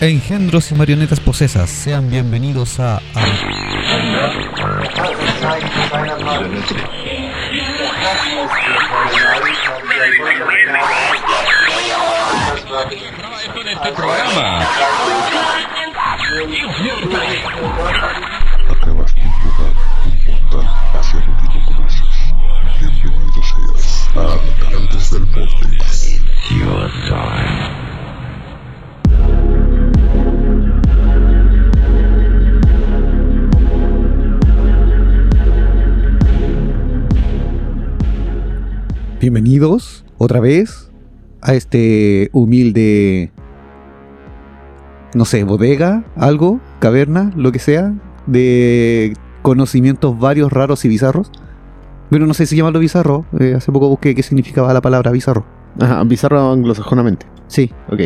[0.00, 3.00] Engendros y marionetas posesas, sean bienvenidos a...
[13.74, 14.60] este programa.
[18.70, 19.72] Acabas de invocar
[20.06, 22.16] un portal hacia lo que no conoces.
[22.80, 26.20] Bienvenido seas a Habitantes del Vortex.
[39.28, 40.90] Bienvenidos otra vez
[41.40, 43.32] a este humilde,
[45.14, 47.94] no sé, bodega, algo, caverna, lo que sea,
[48.26, 51.30] de conocimientos varios, raros y bizarros.
[52.10, 53.24] Pero no sé si llamarlo bizarro.
[53.40, 55.46] eh, hace poco busqué qué significaba la palabra bizarro.
[55.80, 57.24] Ajá, bizarro anglosajonamente.
[57.46, 58.00] Sí, Ok.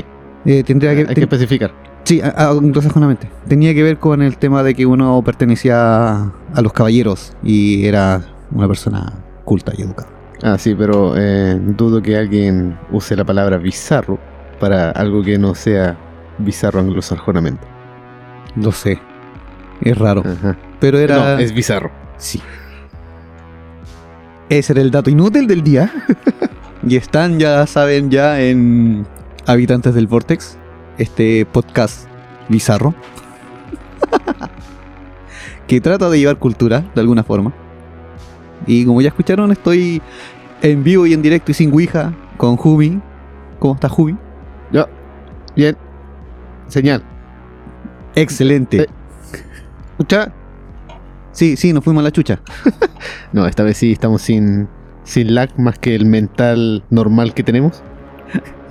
[0.44, 1.74] eh, tendría que, Hay que especificar.
[2.04, 3.28] Sí, anglosajonamente.
[3.48, 8.24] Tenía que ver con el tema de que uno pertenecía a los caballeros y era
[8.52, 10.17] una persona culta y educada.
[10.42, 14.18] Ah, sí, pero eh, dudo que alguien use la palabra bizarro
[14.60, 15.96] para algo que no sea
[16.38, 17.66] bizarro anglosajonamente.
[18.56, 19.00] Lo sé.
[19.80, 20.22] Es raro.
[20.24, 20.56] Ajá.
[20.80, 21.16] Pero era.
[21.16, 21.90] No, es bizarro.
[22.16, 22.40] Sí.
[24.48, 25.92] Ese era el dato inútil del día.
[26.86, 29.06] y están, ya saben, ya en
[29.46, 30.56] Habitantes del Vortex.
[30.98, 32.08] Este podcast
[32.48, 32.94] bizarro.
[35.66, 37.52] que trata de llevar cultura, de alguna forma.
[38.66, 40.02] Y como ya escucharon, estoy
[40.62, 43.00] en vivo y en directo y sin Ouija con Jumi.
[43.58, 44.16] ¿Cómo está Jumi?
[44.72, 44.86] Ya.
[45.56, 45.76] Bien.
[46.68, 47.02] Señal.
[48.14, 48.82] Excelente.
[48.82, 48.86] Eh.
[49.92, 50.32] ¿Escucha?
[51.32, 52.40] Sí, sí, nos fuimos a la chucha.
[53.32, 54.68] No, esta vez sí estamos sin,
[55.04, 57.82] sin lag más que el mental normal que tenemos.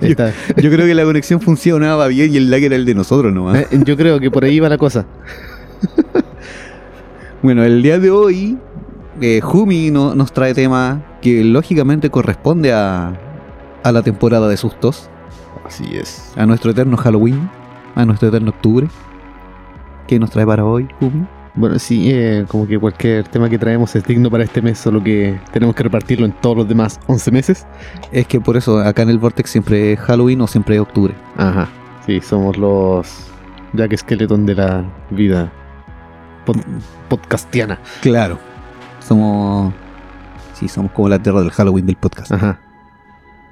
[0.00, 3.56] Yo creo que la conexión funcionaba bien y el lag era el de nosotros nomás.
[3.62, 5.06] eh, yo creo que por ahí va la cosa.
[7.40, 8.58] Bueno, el día de hoy,
[9.20, 13.12] eh, Jumi no- nos trae tema que lógicamente corresponde a,
[13.82, 15.08] a la temporada de sustos,
[15.66, 16.32] Así es.
[16.36, 17.48] a nuestro eterno Halloween,
[17.94, 18.88] a nuestro eterno octubre.
[20.06, 21.26] ¿Qué nos trae para hoy, Jumi?
[21.54, 25.02] Bueno, sí, eh, como que cualquier tema que traemos es digno para este mes, solo
[25.02, 27.66] que tenemos que repartirlo en todos los demás 11 meses.
[28.12, 31.14] Es que por eso acá en el Vortex siempre es Halloween o siempre es octubre.
[31.36, 31.68] Ajá.
[32.06, 33.26] Sí, somos los
[33.72, 35.50] Jack Skeleton de la vida
[36.46, 36.62] pod-
[37.08, 37.80] podcastiana.
[38.02, 38.38] Claro.
[39.08, 39.72] Somos...
[40.54, 42.32] Sí, somos como la tierra del Halloween del podcast.
[42.32, 42.60] Ajá.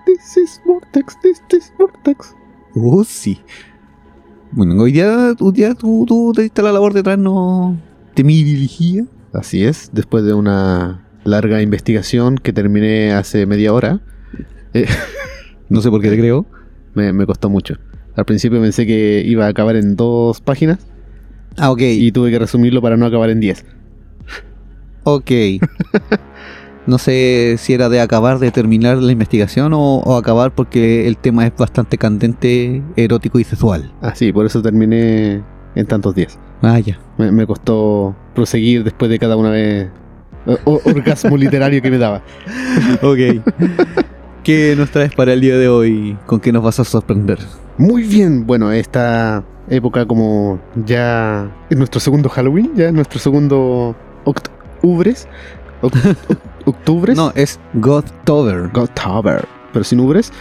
[0.05, 2.35] This is Vortex, this is Vortex.
[2.75, 3.41] Oh, sí.
[4.53, 7.77] Bueno, hoy día, hoy día tú, tú te diste la labor de traernos
[8.15, 9.05] de mi dirigía.
[9.33, 14.01] Así es, después de una larga investigación que terminé hace media hora,
[14.75, 14.87] eh,
[15.69, 16.47] No sé por qué te creo.
[16.95, 17.75] me, me costó mucho.
[18.15, 20.79] Al principio pensé que iba a acabar en dos páginas
[21.59, 21.81] Ah, ok.
[21.83, 23.65] y tuve que resumirlo para no acabar en diez.
[25.09, 25.31] Ok.
[26.87, 31.17] No sé si era de acabar de terminar la investigación o, o acabar porque el
[31.17, 33.93] tema es bastante candente, erótico y sexual.
[34.01, 35.43] Así, por eso terminé
[35.75, 36.39] en tantos días.
[36.63, 36.97] Ah, ya.
[37.19, 39.89] Me, me costó proseguir después de cada una vez
[40.65, 42.23] o- orgasmo literario que me daba.
[43.03, 43.43] Ok.
[44.45, 46.17] ¿Qué nos traes para el día de hoy?
[46.27, 47.41] ¿Con qué nos vas a sorprender?
[47.79, 53.97] Muy bien, bueno, esta época como ya es nuestro segundo Halloween, ya es nuestro segundo
[54.25, 54.56] octubres.
[55.83, 56.17] Oc-
[56.65, 57.17] octubres.
[57.17, 58.71] No, es Godtober.
[58.75, 60.33] October, pero sin ubres.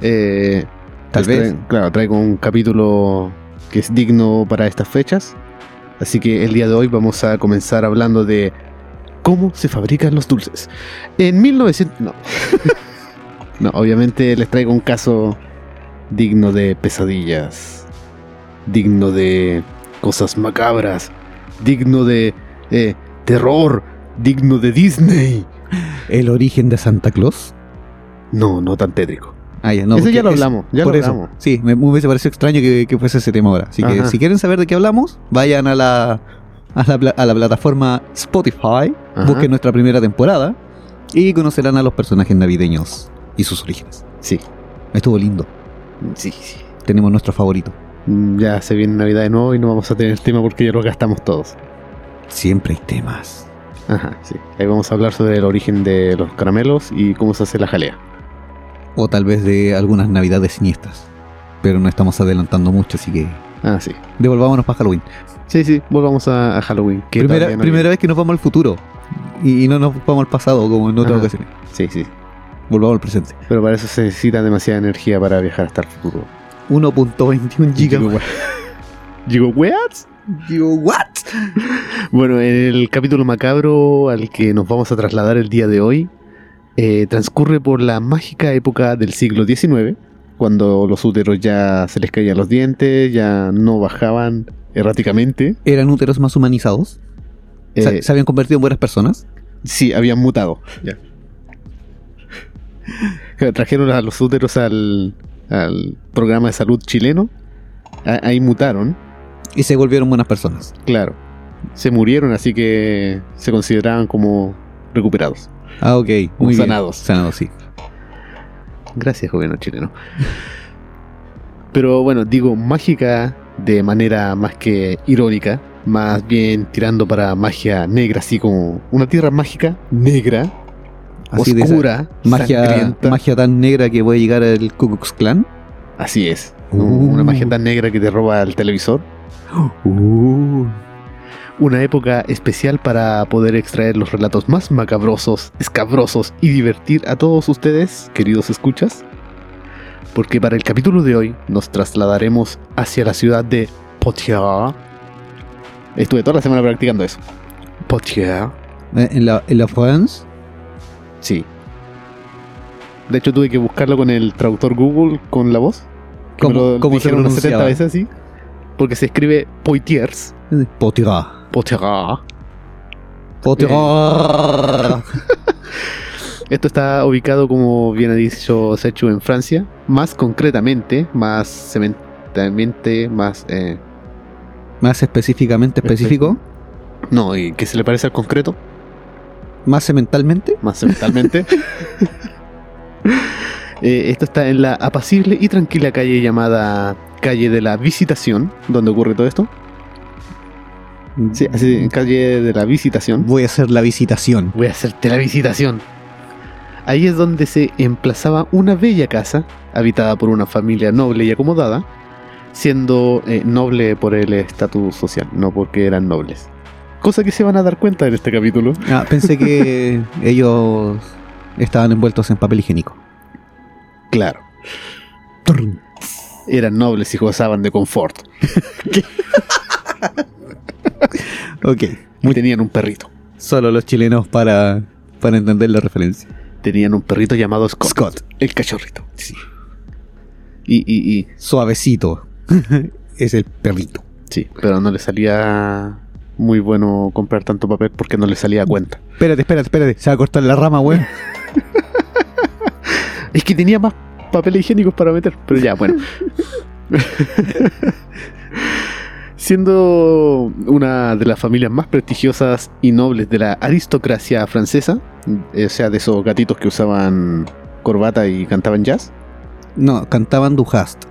[0.00, 0.64] Eh,
[1.12, 1.54] Tal les vez.
[1.68, 3.30] claro, traigo un capítulo
[3.70, 5.34] que es digno para estas fechas.
[6.00, 8.52] Así que el día de hoy vamos a comenzar hablando de
[9.22, 10.68] cómo se fabrican los dulces.
[11.18, 12.00] En 1900...
[12.00, 12.12] No.
[13.60, 15.36] no, obviamente les traigo un caso
[16.10, 17.86] digno de pesadillas.
[18.66, 19.62] Digno de
[20.00, 21.10] cosas macabras.
[21.64, 22.34] Digno de
[22.70, 22.94] eh,
[23.24, 23.82] terror.
[24.18, 25.46] Digno de Disney.
[26.08, 27.54] ¿El origen de Santa Claus?
[28.30, 29.34] No, no tan tétrico.
[29.62, 29.96] Ah, ya, no.
[29.96, 31.10] Ese ya lo es- hablamos, ya por lo eso.
[31.10, 31.30] hablamos.
[31.38, 33.66] Sí, me, me hubiese parecido extraño que, que fuese ese tema ahora.
[33.70, 34.06] Así que Ajá.
[34.08, 36.20] si quieren saber de qué hablamos, vayan a la,
[36.74, 39.24] a la, pla- a la plataforma Spotify, Ajá.
[39.26, 40.54] busquen nuestra primera temporada
[41.14, 44.04] y conocerán a los personajes navideños y sus orígenes.
[44.20, 44.40] Sí,
[44.92, 45.46] Estuvo lindo.
[46.14, 46.56] sí, sí.
[46.84, 47.72] Tenemos nuestro favorito.
[48.06, 50.72] Mm, Ya se viene Navidad de nuevo y no vamos a tener tema porque ya
[50.72, 51.54] lo gastamos todos.
[52.32, 53.46] Siempre hay temas.
[53.88, 54.34] Ajá, sí.
[54.58, 57.66] Ahí vamos a hablar sobre el origen de los caramelos y cómo se hace la
[57.66, 57.96] jalea.
[58.96, 61.06] O tal vez de algunas navidades siniestras.
[61.62, 63.28] Pero no estamos adelantando mucho, así que
[63.62, 63.92] Ah, sí.
[64.18, 65.02] devolvámonos para Halloween.
[65.46, 67.02] Sí, sí, volvamos a, a Halloween.
[67.10, 68.76] que Primera, no primera vez que nos vamos al futuro.
[69.44, 71.20] Y, y no nos vamos al pasado como en otras Ajá.
[71.20, 71.48] ocasiones.
[71.72, 72.06] Sí, sí.
[72.70, 73.34] Volvamos al presente.
[73.48, 76.24] Pero para eso se necesita demasiada energía para viajar hasta el futuro.
[76.70, 78.22] 1.21 gigabytes.
[79.54, 79.92] ¿what?
[80.48, 80.98] Digo, ¿what?
[82.12, 86.08] Bueno, el capítulo macabro al que nos vamos a trasladar el día de hoy
[86.76, 89.96] eh, transcurre por la mágica época del siglo XIX,
[90.38, 95.56] cuando los úteros ya se les caían los dientes, ya no bajaban erráticamente.
[95.64, 97.00] ¿Eran úteros más humanizados?
[97.74, 99.26] ¿Se, Eh, se habían convertido en buenas personas?
[99.64, 100.60] sí, habían mutado.
[103.54, 105.14] Trajeron a los úteros al,
[105.50, 107.28] al programa de salud chileno.
[108.04, 108.96] A- Ahí mutaron,
[109.54, 110.74] Y se volvieron buenas personas.
[110.84, 111.14] claro.
[111.74, 114.52] Se murieron, así que se consideraban como
[114.94, 115.48] recuperados.
[115.80, 116.08] Ah, ok.
[116.38, 116.56] Muy bien.
[116.56, 116.96] Sanados.
[116.96, 117.48] Sanados, sí.
[118.96, 119.92] Gracias, gobierno chileno.
[121.72, 128.18] Pero bueno, digo mágica de manera más que irónica, más bien tirando para magia negra,
[128.18, 130.50] así como una tierra mágica negra,
[131.30, 133.08] Así de esa oscura, magia, sangrienta.
[133.08, 135.46] magia tan negra que puede llegar al Ku Klux Klan.
[135.96, 136.54] Así es.
[136.72, 136.82] Uh.
[136.82, 139.00] Una magia tan negra que te roba el televisor.
[139.54, 140.66] Uh.
[141.58, 147.48] Una época especial para poder extraer los relatos más macabrosos, escabrosos y divertir a todos
[147.48, 149.04] ustedes, queridos escuchas.
[150.14, 153.68] Porque para el capítulo de hoy nos trasladaremos hacia la ciudad de
[154.00, 154.74] Poitiers.
[155.96, 157.18] Estuve toda la semana practicando eso.
[157.86, 158.48] Poitiers,
[158.96, 160.24] Eh, En la, en la France.
[161.20, 161.44] sí.
[163.08, 165.82] De hecho tuve que buscarlo con el traductor Google con la voz.
[166.40, 167.64] ¿Cómo, lo cómo se unas 70 pronunciaba?
[167.64, 168.06] veces así.
[168.76, 170.34] Porque se escribe Poitiers.
[170.78, 171.26] Poitiers.
[171.52, 171.82] Poitiers.
[173.42, 173.72] Poitiers.
[176.50, 179.64] Esto está ubicado, como bien ha dicho Sechu, en Francia.
[179.88, 183.46] Más concretamente, más cementalmente, más...
[183.48, 183.78] eh,
[184.80, 186.36] Más específicamente específico.
[187.10, 188.54] no, y que se le parece al concreto,
[189.64, 190.56] Más cementalmente.
[190.62, 191.46] más cementalmente.
[193.84, 198.90] Eh, esto está en la apacible y tranquila calle llamada Calle de la Visitación, donde
[198.90, 199.48] ocurre todo esto.
[201.32, 203.24] Sí, así, en Calle de la Visitación.
[203.26, 204.52] Voy a hacer la visitación.
[204.56, 205.80] Voy a hacerte la visitación.
[206.84, 211.84] Ahí es donde se emplazaba una bella casa, habitada por una familia noble y acomodada,
[212.50, 216.48] siendo eh, noble por el estatus social, no porque eran nobles.
[217.00, 218.72] Cosa que se van a dar cuenta en este capítulo.
[218.90, 220.98] Ah, pensé que ellos
[221.56, 222.96] estaban envueltos en papel higiénico.
[224.10, 224.40] Claro,
[226.48, 228.18] eran nobles y gozaban de confort.
[231.64, 231.84] Ok.
[232.34, 233.10] Tenían un perrito.
[233.36, 234.82] Solo los chilenos para,
[235.20, 236.28] para entender la referencia.
[236.62, 237.90] Tenían un perrito llamado Scott.
[237.90, 238.24] Scott.
[238.38, 239.04] El cachorrito.
[239.14, 239.34] Sí.
[240.64, 242.26] Y, y, y, Suavecito.
[243.18, 244.02] es el perrito.
[244.30, 245.98] sí, pero no le salía
[246.38, 249.00] muy bueno comprar tanto papel porque no le salía a cuenta.
[249.12, 249.94] Espérate, espérate, espérate.
[249.98, 251.06] Se va a cortar la rama, weón.
[253.32, 253.94] Es que tenía más
[254.32, 255.94] papel higiénicos para meter, pero ya, bueno.
[259.36, 264.98] Siendo una de las familias más prestigiosas y nobles de la aristocracia francesa,
[265.52, 267.46] eh, o sea, de esos gatitos que usaban
[267.82, 269.10] corbata y cantaban jazz,
[269.74, 271.04] No, cantaban Du hast.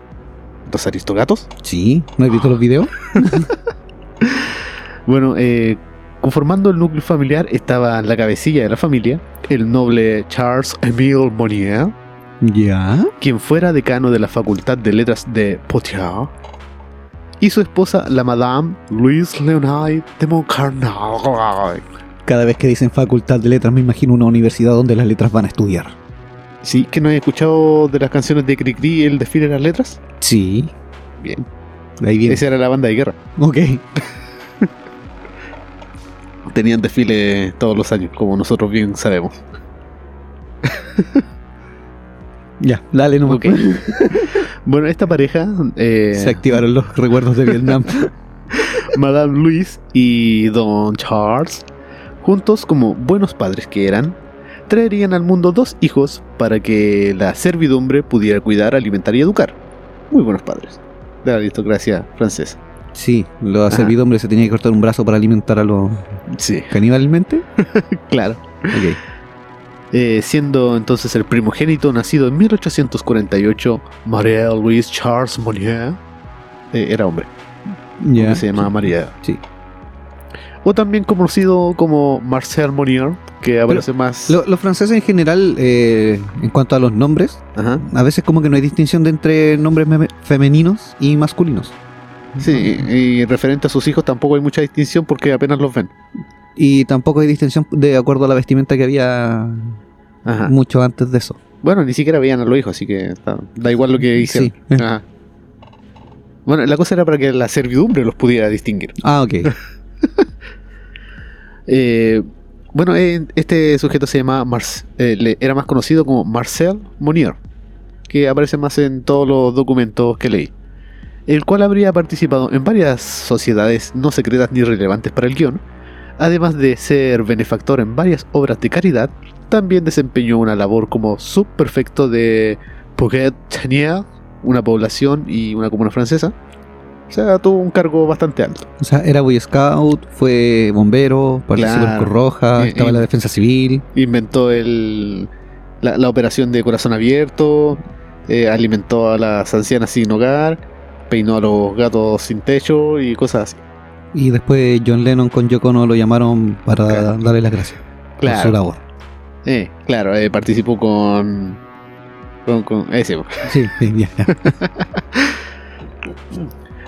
[0.72, 2.88] los aristogatos, Sí, ¿no has visto los videos?
[5.08, 5.78] bueno, eh,
[6.22, 9.20] conformando el núcleo familiar estaba la cabecilla de la familia,
[9.50, 11.90] el noble Charles Émile Monnier,
[12.42, 13.06] Ya.
[13.20, 16.28] quien fuera decano de la Facultad de Letras de Poitiers,
[17.42, 21.82] y su esposa, la Madame Louise Leonard de Montcarnac.
[22.25, 25.46] Cada vez que dicen facultad de letras, me imagino una universidad donde las letras van
[25.46, 25.88] a estudiar.
[26.62, 26.86] ¿Sí?
[26.86, 30.00] ¿Que no has escuchado de las canciones de Cricri el desfile de las letras?
[30.20, 30.70] Sí.
[31.24, 31.44] Bien.
[32.06, 32.36] Ahí viene.
[32.36, 33.15] Esa era la banda de guerra.
[33.39, 33.58] Ok.
[36.54, 39.34] Tenían desfile todos los años, como nosotros bien sabemos.
[42.62, 43.38] Ya, dale nomás.
[43.38, 43.46] Ok.
[44.65, 47.84] bueno, esta pareja, eh, Se activaron los recuerdos de Vietnam.
[48.98, 51.65] Madame Louise y Don Charles,
[52.24, 54.13] juntos como buenos padres que eran,
[54.68, 59.53] traerían al mundo dos hijos para que la servidumbre pudiera cuidar, alimentar y educar.
[60.12, 60.80] Muy buenos padres
[61.24, 62.58] de la aristocracia francesa.
[62.94, 63.77] Sí, los Ajá.
[63.77, 65.89] servidumbres se tenía que cortar un brazo para alimentar a los
[66.38, 67.41] Sí, caníbalmente.
[68.10, 68.36] claro.
[68.63, 68.96] Ok.
[69.93, 75.93] Eh, siendo entonces el primogénito nacido en 1848, María Louise Charles Monnier,
[76.74, 77.25] eh, era hombre,
[78.36, 79.10] se llamaba María.
[79.21, 79.38] Sí.
[80.63, 84.29] O también conocido como Marcel Monnier, que aparece más.
[84.29, 87.79] Lo- los franceses en general, eh, en cuanto a los nombres, Ajá.
[87.93, 89.88] a veces como que no hay distinción de entre nombres
[90.24, 91.71] femeninos y masculinos.
[92.38, 95.89] Sí, y referente a sus hijos tampoco hay mucha distinción porque apenas los ven.
[96.55, 99.48] Y tampoco hay distinción de acuerdo a la vestimenta que había
[100.25, 100.50] Ajá.
[100.50, 101.36] mucho antes de eso.
[101.63, 104.51] Bueno, ni siquiera veían a los hijos, así que da, da igual lo que hicieron.
[104.70, 104.75] Sí.
[104.75, 105.01] Ajá.
[106.46, 108.93] Bueno, la cosa era para que la servidumbre los pudiera distinguir.
[109.03, 109.34] Ah, ok.
[111.67, 112.24] Eh,
[112.74, 117.36] bueno, eh, este sujeto se llama Marc- eh, le- era más conocido como Marcel Monnier,
[118.08, 120.51] que aparece más en todos los documentos que leí.
[121.27, 125.62] El cual habría participado en varias sociedades no secretas ni relevantes para el guion,
[126.18, 129.10] además de ser benefactor en varias obras de caridad,
[129.50, 132.58] también desempeñó una labor como subprefecto de
[132.98, 134.03] Pouget-Tenier,
[134.44, 136.34] una población y una comuna francesa.
[137.10, 138.62] O sea, tuvo un cargo bastante alto.
[138.80, 142.00] O sea, era Boy Scout, fue bombero, participó en Claro.
[142.03, 143.00] Cruz Roja, Eh, estaba en eh.
[143.00, 143.82] la defensa civil.
[143.96, 145.27] inventó el,
[145.82, 147.77] la, la operación de corazón abierto,
[148.30, 150.58] eh, alimentó a las ancianas sin hogar,
[151.10, 153.62] peinó a los gatos sin techo y cosas así.
[154.13, 157.18] Y después John Lennon con Yoko Ono lo llamaron para Claro.
[157.18, 157.80] darle las gracias
[158.20, 158.75] por su Claro, labor.
[159.46, 161.58] eh, claro eh, participó con,
[162.46, 163.18] con, con ese.
[163.50, 164.25] Sí, sí, ya, ya.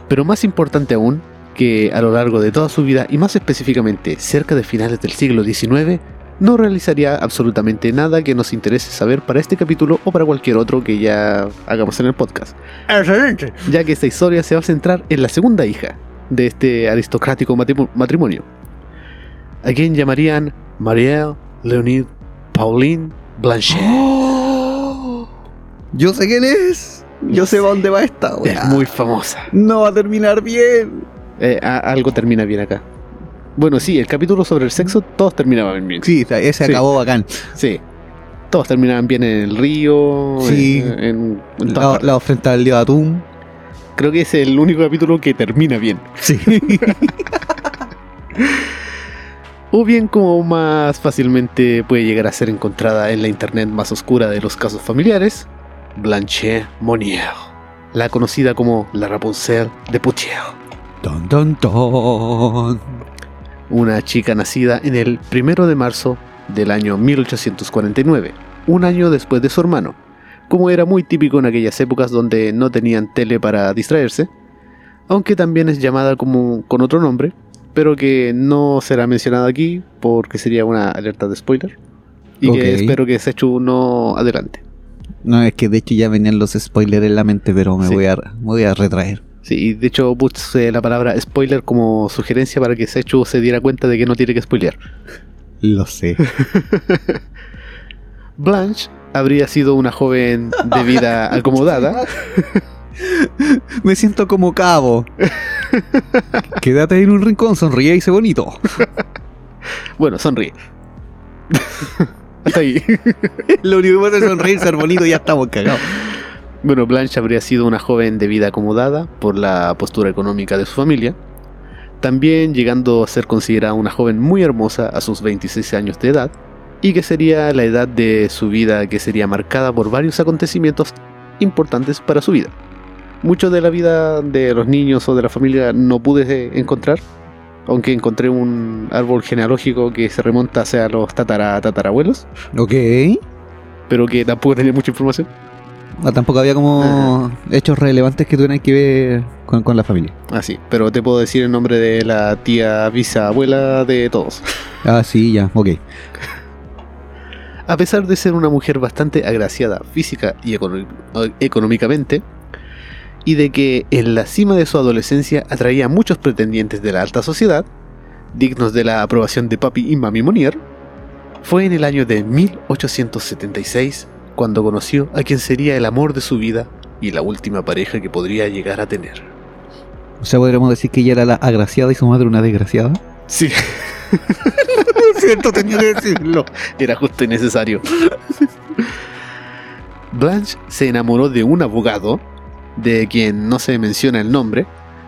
[0.07, 1.21] Pero más importante aún,
[1.55, 5.11] que a lo largo de toda su vida y más específicamente cerca de finales del
[5.11, 5.99] siglo XIX,
[6.39, 10.83] no realizaría absolutamente nada que nos interese saber para este capítulo o para cualquier otro
[10.83, 12.55] que ya hagamos en el podcast.
[13.71, 15.95] ya que esta historia se va a centrar en la segunda hija
[16.35, 17.55] de este aristocrático
[17.95, 18.43] matrimonio,
[19.63, 22.05] a quien llamarían Marielle Leonid
[22.53, 23.09] Pauline
[23.41, 23.81] Blanchet.
[25.93, 27.05] Yo sé quién es.
[27.29, 29.39] Yo sé dónde va esta, Es muy famosa.
[29.51, 31.03] No va a terminar bien.
[31.39, 32.81] Eh, a- algo termina bien acá.
[33.55, 36.03] Bueno, sí, el capítulo sobre el sexo, todos terminaban bien.
[36.03, 36.71] Sí, ese Sí.
[36.71, 37.25] acabó bacán.
[37.53, 37.79] Sí.
[38.49, 40.83] Todos terminaban bien en el río, Sí.
[40.85, 43.23] en, en- en todas La, la ofrenda del dios Atún.
[43.95, 45.99] Creo que es el único capítulo que termina bien.
[46.15, 46.39] Sí.
[49.75, 54.29] O bien como más fácilmente puede llegar a ser encontrada en la internet más oscura
[54.29, 55.47] de los casos familiares,
[55.97, 57.31] Blanche Monnier,
[57.91, 60.37] la conocida como la Rapunzel de Poutier,
[61.01, 62.79] Don, don, don.
[63.71, 66.19] una chica nacida en el primero de marzo
[66.49, 68.31] del año 1849,
[68.67, 69.95] un año después de su hermano,
[70.49, 74.29] como era muy típico en aquellas épocas donde no tenían tele para distraerse,
[75.07, 77.33] aunque también es llamada como con otro nombre,
[77.73, 81.77] pero que no será mencionada aquí porque sería una alerta de spoiler.
[82.39, 84.61] Y que espero que Sechu no adelante.
[85.23, 87.93] No, es que de hecho ya venían los spoilers en la mente, pero me, Sí.
[87.93, 89.23] voy, a, me voy a retraer.
[89.41, 93.59] Sí, y de hecho puse la palabra spoiler como sugerencia para que Sechu se diera
[93.61, 94.77] cuenta de que no tiene que spoilear.
[95.61, 96.17] Lo sé.
[98.37, 102.05] Blanche habría sido una joven de vida acomodada,
[103.83, 105.05] Me siento como cabo.
[106.61, 108.59] Quédate en un rincón, sonríe y sé bonito.
[109.97, 110.53] bueno, sonríe.
[112.45, 112.83] Hasta ahí.
[113.63, 115.79] Lo único que pasa es sonreír, ser bonito y ya estamos cagados.
[116.61, 120.75] Bueno, Blanche habría sido una joven de vida acomodada por la postura económica de su
[120.75, 121.13] familia,
[121.99, 126.31] también llegando a ser considerada una joven muy hermosa a sus 26 años de edad,
[126.83, 130.93] y que sería la edad de su vida que sería marcada por varios acontecimientos
[131.39, 132.49] importantes para su vida.
[133.23, 136.99] Mucho de la vida de los niños o de la familia no pude encontrar,
[137.67, 142.73] aunque encontré un árbol genealógico que se remonta hacia los tatara tatarabuelos, Ok.
[143.87, 145.25] pero que tampoco tenía mucha información.
[146.03, 150.11] Ah, tampoco había como hechos relevantes que tuvieran que ver con, con la familia.
[150.31, 154.41] Ah, sí, pero te puedo decir el nombre de la tía bisabuela de todos.
[154.83, 155.69] Ah, sí, ya, ok.
[157.67, 160.57] A pesar de ser una mujer bastante agraciada física y
[161.39, 162.21] económicamente,
[163.25, 167.01] y de que en la cima de su adolescencia atraía a muchos pretendientes de la
[167.01, 167.65] alta sociedad,
[168.33, 170.57] dignos de la aprobación de papi y mami Monier,
[171.41, 176.37] fue en el año de 1876 cuando conoció a quien sería el amor de su
[176.37, 176.67] vida
[176.99, 179.21] y la última pareja que podría llegar a tener.
[180.21, 182.93] O sea, podríamos decir que ella era la agraciada y su madre una desgraciada.
[183.27, 183.49] Sí,
[185.23, 186.45] Lo siento, tenía que decirlo.
[186.79, 187.81] Era justo y necesario.
[190.11, 192.19] Blanche se enamoró de un abogado,
[192.77, 194.65] de quien no se menciona el nombre,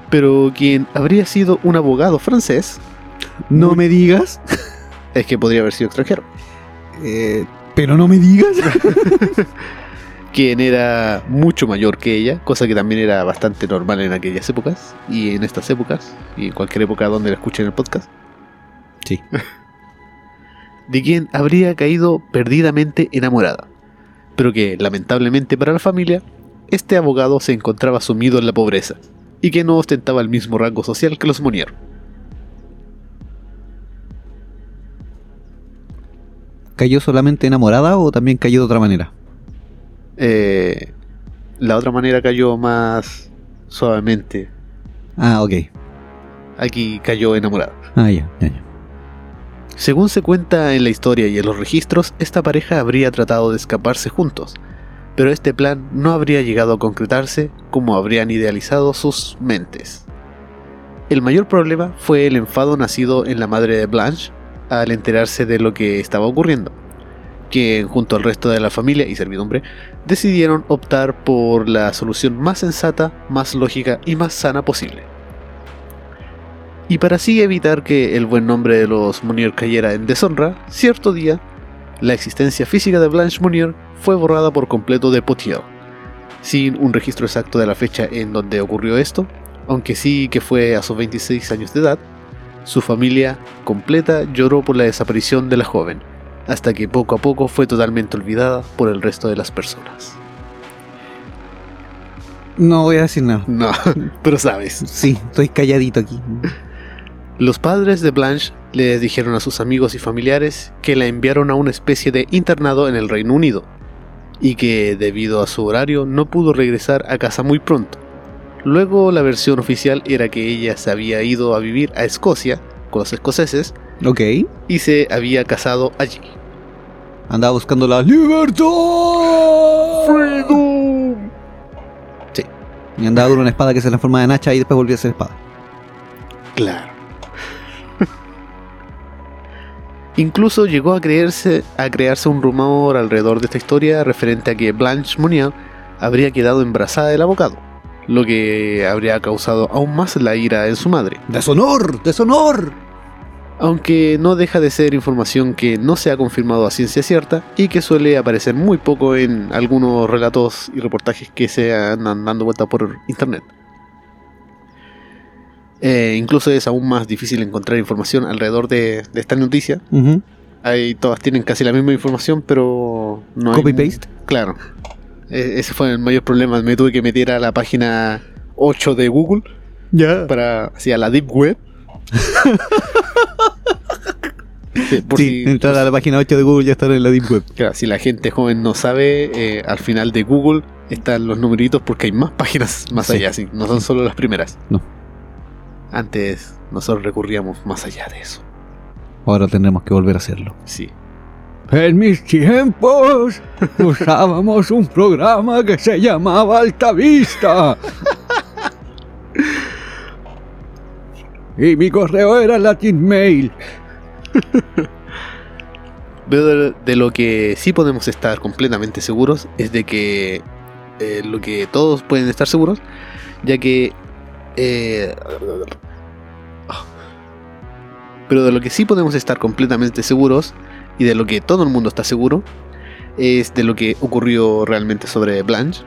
[0.09, 2.79] pero quien habría sido un abogado francés,
[3.49, 4.39] No me digas.
[5.13, 6.23] es que podría haber sido extranjero,
[7.03, 7.45] Eh,
[7.75, 8.55] pero no me digas.
[10.33, 14.95] quien era mucho mayor que ella, cosa que también era bastante normal en aquellas épocas,
[15.09, 18.09] y en estas épocas, y en cualquier época donde la escuchen el podcast,
[19.05, 19.21] Sí.
[20.87, 23.67] De quien habría caído perdidamente enamorada,
[24.35, 26.21] pero que lamentablemente para la familia,
[26.69, 28.95] este abogado se encontraba sumido en la pobreza
[29.41, 31.73] y que no ostentaba el mismo rango social que los Monier.
[36.75, 39.11] ¿Cayó solamente enamorada o también cayó de otra manera?
[40.17, 40.91] Eh,
[41.59, 43.31] la otra manera cayó más
[43.69, 44.49] suavemente.
[45.15, 45.53] Ah, ok.
[46.57, 47.73] Aquí cayó enamorada.
[47.95, 48.64] Ah, ya, ya, ya.
[49.75, 53.57] Según se cuenta en la historia y en los registros, esta pareja habría tratado de
[53.57, 54.53] escaparse juntos,
[55.17, 60.05] pero este plan no habría llegado a concretarse como habrían idealizado sus mentes.
[61.09, 64.31] El mayor problema fue el enfado nacido en la madre de Blanche
[64.69, 66.71] al enterarse de lo que estaba ocurriendo,
[67.49, 69.61] que junto al resto de la familia y servidumbre
[70.07, 75.14] decidieron optar por la solución más sensata, más lógica y más sana posible.
[76.87, 81.13] Y para así evitar que el buen nombre de los Munier cayera en deshonra, cierto
[81.13, 81.39] día,
[81.99, 85.61] la existencia física de Blanche Munier fue borrada por completo de Potier,
[86.41, 89.25] sin un registro exacto de la fecha en donde ocurrió esto,
[89.67, 91.99] aunque sí que fue a sus 26 años de edad,
[92.65, 96.01] su familia completa lloró por la desaparición de la joven,
[96.47, 100.15] hasta que poco a poco fue totalmente olvidada por el resto de las personas.
[102.57, 103.43] No voy a decir nada.
[103.47, 103.71] No,
[104.23, 104.83] pero sabes.
[104.85, 106.19] Sí, estoy calladito aquí.
[107.37, 111.55] Los padres de Blanche les dijeron a sus amigos y familiares que la enviaron a
[111.55, 113.63] una especie de internado en el Reino Unido
[114.39, 117.99] y que debido a su horario no pudo regresar a casa muy pronto.
[118.63, 123.01] Luego la versión oficial era que ella se había ido a vivir a Escocia con
[123.01, 123.73] los escoceses
[124.69, 126.21] y se había casado allí.
[127.27, 128.63] Andaba buscando la libertad.
[130.07, 131.15] Freedom.
[132.31, 132.43] Sí,
[132.97, 135.11] Y andaba con una espada que se transforma en hacha y después volvió a ser
[135.11, 135.35] espada.
[136.55, 136.94] claro.
[140.17, 144.71] Incluso llegó a creerse a crearse un rumor alrededor de esta historia referente a que
[144.71, 145.51] Blanche Munier
[145.99, 147.57] habría quedado embarazada del abogado,
[148.07, 151.19] lo que habría causado aún más la ira en su madre.
[151.27, 152.01] ¡Deshonor!
[152.03, 152.85] ¡Deshonor!
[153.59, 157.67] aunque no deja de ser información que no se ha confirmado a ciencia cierta y
[157.67, 162.65] que suele aparecer muy poco en algunos relatos y reportajes que se andan dando vuelta
[162.65, 163.43] por internet.
[165.81, 169.81] Eh, incluso es aún más difícil encontrar información alrededor de, de esta noticia.
[170.63, 174.07] Ahí todas tienen casi la misma información, pero no hay- Copy-paste.
[174.25, 174.55] Claro.
[175.29, 176.61] E- ese fue el mayor problema.
[176.61, 178.21] Me tuve que meter a la página
[178.55, 179.43] 8 de Google
[179.91, 180.25] Ya.
[180.27, 181.57] para hacia la Deep Web.
[184.89, 187.09] Sí, por Sí, si- entrar a la página 8 de Google y estar en la
[187.09, 187.43] Deep Web.
[187.55, 191.81] Claro, si la gente joven no sabe, eh, al final de Google están los numeritos
[191.81, 193.13] porque hay más páginas más Sí.
[193.13, 194.57] allá, sí, no son solo las primeras.
[194.69, 194.81] No.
[195.95, 198.41] Antes nosotros recurríamos más allá de eso.
[199.25, 200.53] Ahora tendremos que volver a hacerlo.
[200.65, 200.89] Sí.
[201.71, 203.41] En mis tiempos
[203.79, 207.77] usábamos un programa que se llamaba Altavista.
[211.57, 213.49] Y mi correo era Latin Mail.
[216.29, 220.41] Pero de, de lo que sí podemos estar completamente seguros es de que
[220.99, 222.79] eh, lo que todos pueden estar seguros,
[223.43, 223.93] ya que...
[224.55, 225.15] eh,
[228.27, 230.53] pero de lo que sí podemos estar completamente seguros
[230.97, 232.43] y de lo que todo el mundo está seguro
[233.17, 235.83] es de lo que ocurrió realmente sobre Blanche,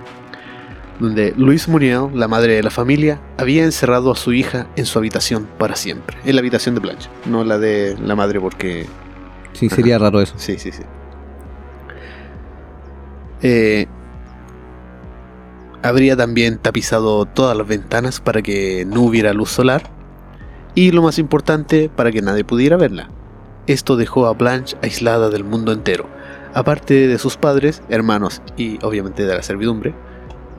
[0.99, 4.99] donde Louise Muriel, la madre de la familia, había encerrado a su hija en su
[4.99, 8.87] habitación para siempre, en la habitación de Blanche, no la de la madre porque
[9.59, 10.35] Sí, sería raro eso.
[10.37, 10.83] Sí, sí, sí.
[13.43, 13.87] Eh,
[15.83, 19.91] habría también tapizado todas las ventanas para que no hubiera luz solar.
[20.75, 23.11] Y lo más importante, para que nadie pudiera verla.
[23.67, 26.07] Esto dejó a Blanche aislada del mundo entero.
[26.55, 29.95] Aparte de sus padres, hermanos y obviamente de la servidumbre,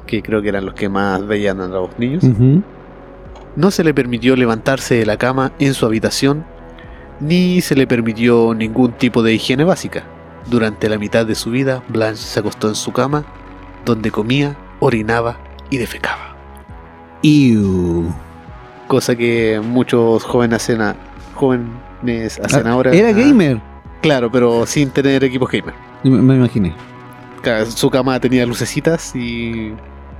[0.05, 2.23] que creo que eran los que más veían a los niños.
[3.55, 6.45] No se le permitió levantarse de la cama en su habitación,
[7.19, 10.03] ni se le permitió ningún tipo de higiene básica.
[10.49, 13.25] Durante la mitad de su vida, Blanche se acostó en su cama,
[13.85, 15.37] donde comía, orinaba
[15.69, 16.35] y defecaba.
[18.87, 20.95] Cosa que muchos jóvenes hacen, a-
[21.35, 22.91] jóvenes hacen Ah, ahora.
[22.91, 23.61] Era Ah, gamer.
[24.01, 25.73] Claro, pero sin tener equipos gamer.
[26.03, 26.73] Me, me imaginé.
[27.41, 29.73] Claro, Su cama tenía lucecitas y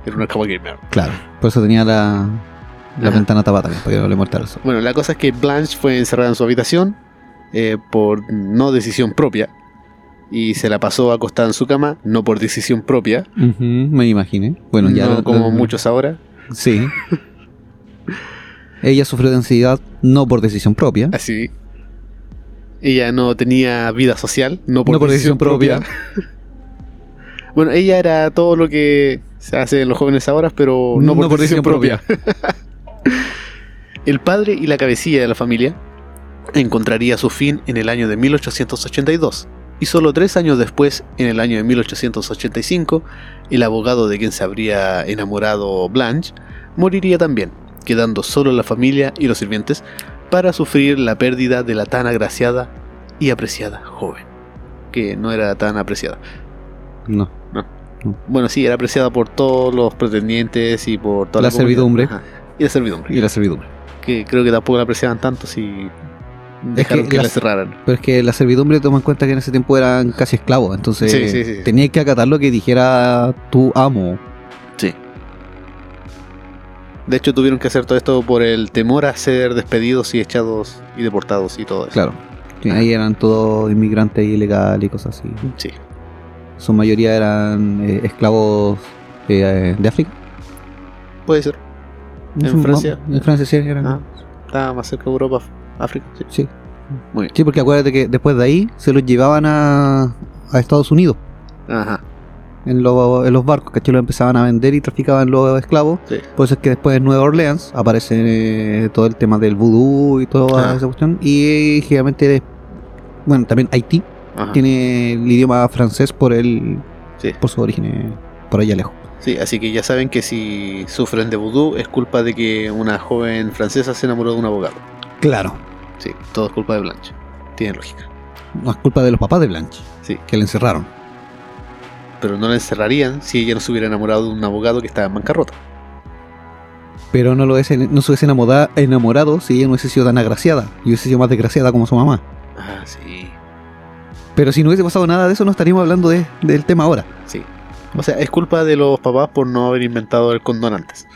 [0.06, 0.78] era una cama gamer.
[0.90, 1.12] Claro.
[1.40, 2.28] Por eso tenía la,
[3.00, 3.16] la Ajá.
[3.16, 4.60] ventana tapada también, para que no le muerta el sol.
[4.64, 6.96] Bueno, la cosa es que Blanche fue encerrada en su habitación
[7.52, 9.48] eh, por no decisión propia
[10.30, 14.56] y se la pasó acostada en su cama, no por decisión propia, me imaginé.
[14.70, 15.06] Bueno, ya.
[15.06, 16.18] no lo- como lo- muchos ahora.
[16.52, 16.82] Sí.
[18.82, 21.10] Ella sufrió de ansiedad no por decisión propia.
[21.12, 21.50] Así.
[22.80, 25.80] Ella no tenía vida social, no por, No por decisión, decisión propia.
[25.80, 26.30] propia.
[27.54, 31.28] bueno, ella era todo lo que se hace en los jóvenes ahora, pero no, por,
[31.38, 32.02] decisión, propia.
[34.06, 35.76] El padre y la cabecilla de la familia
[36.54, 39.46] encontraría su fin en el año de 1882
[39.80, 43.02] y solo tres años después, en el año de 1885,
[43.50, 46.34] el abogado de quien se habría enamorado Blanche
[46.76, 47.50] moriría también,
[47.86, 49.82] quedando solo la familia y los sirvientes
[50.30, 52.70] para sufrir la pérdida de la tan agraciada
[53.18, 54.24] y apreciada joven,
[54.92, 56.18] que no era tan apreciada.
[57.06, 57.30] No.
[58.28, 62.04] Bueno, sí, era apreciada por todos los pretendientes y por toda la, La servidumbre.
[62.04, 62.22] Ajá,
[62.58, 63.14] Y la servidumbre.
[63.14, 63.68] Y la servidumbre.
[64.00, 65.90] Que creo que tampoco la apreciaban tanto si
[66.62, 67.74] dejaron que, las- la cerraran.
[67.84, 70.76] Pero es que la servidumbre toma en cuenta que en ese tiempo eran casi esclavos,
[70.76, 71.62] entonces Sí, sí, sí.
[71.64, 74.18] tenía que acatar lo que dijera tu amo.
[74.76, 74.94] Sí.
[77.06, 80.80] De hecho, tuvieron que hacer todo esto por el temor a ser despedidos y echados
[80.96, 81.92] y deportados y todo eso.
[81.92, 82.12] Claro.
[82.70, 85.30] Ahí eran todos inmigrantes ilegales y cosas así.
[85.56, 85.70] Sí.
[86.58, 88.78] Su mayoría eran eh, esclavos
[89.28, 90.10] eh, de África.
[91.26, 91.54] Puede ser.
[92.40, 92.98] ¿En Francia?
[93.10, 93.86] En Francia sí eran.
[93.86, 94.00] Ah,
[94.46, 95.40] estaba más cerca de Europa,
[95.80, 96.06] África.
[96.18, 96.24] Sí.
[96.28, 96.48] Sí.
[97.12, 97.32] Muy bien.
[97.36, 100.14] Sí, porque acuérdate que después de ahí se los llevaban a,
[100.52, 101.16] a Estados Unidos
[101.68, 102.00] Ajá.
[102.66, 103.92] en, lo- en los barcos, ¿cachai?
[103.92, 106.00] Los empezaban a vender y traficaban los esclavos.
[106.06, 106.16] Sí.
[106.36, 110.20] Por eso es que después en Nueva Orleans aparece eh, todo el tema del vudú
[110.20, 110.74] y toda Ah.
[110.76, 111.16] esa cuestión.
[111.20, 112.42] Y eh, generalmente,
[113.24, 114.02] bueno, también Haití
[114.36, 114.50] Ajá.
[114.52, 116.78] tiene el idioma francés por el
[117.18, 117.32] Sí.
[117.40, 118.12] por su origen eh,
[118.50, 118.92] por allá lejos.
[119.20, 122.98] Sí, así que ya saben que si sufren de vudú es culpa de que una
[122.98, 124.74] joven francesa se enamoró de un abogado.
[125.20, 125.52] Claro.
[126.00, 127.12] Sí, todo es culpa de Blanche.
[127.56, 128.08] Tiene lógica.
[128.62, 130.84] No es culpa de los papás de Blanche, Sí, que la encerraron.
[132.20, 135.06] pero no la encerrarían si ella no se hubiera enamorado de un abogado que estaba
[135.06, 135.54] en bancarrota.
[137.12, 140.18] Pero no lo hubiese, no se hubiese enamorado, enamorado si ella no hubiese sido tan
[140.18, 142.20] agraciada y hubiese sido más desgraciada como su mamá.
[142.58, 143.28] Ah, sí.
[144.36, 147.04] Pero si no hubiese pasado nada de eso, no estaríamos hablando de- del tema ahora.
[147.26, 147.42] Sí.
[147.96, 151.08] O sea, es culpa de los papás por no haber inventado el condón antes.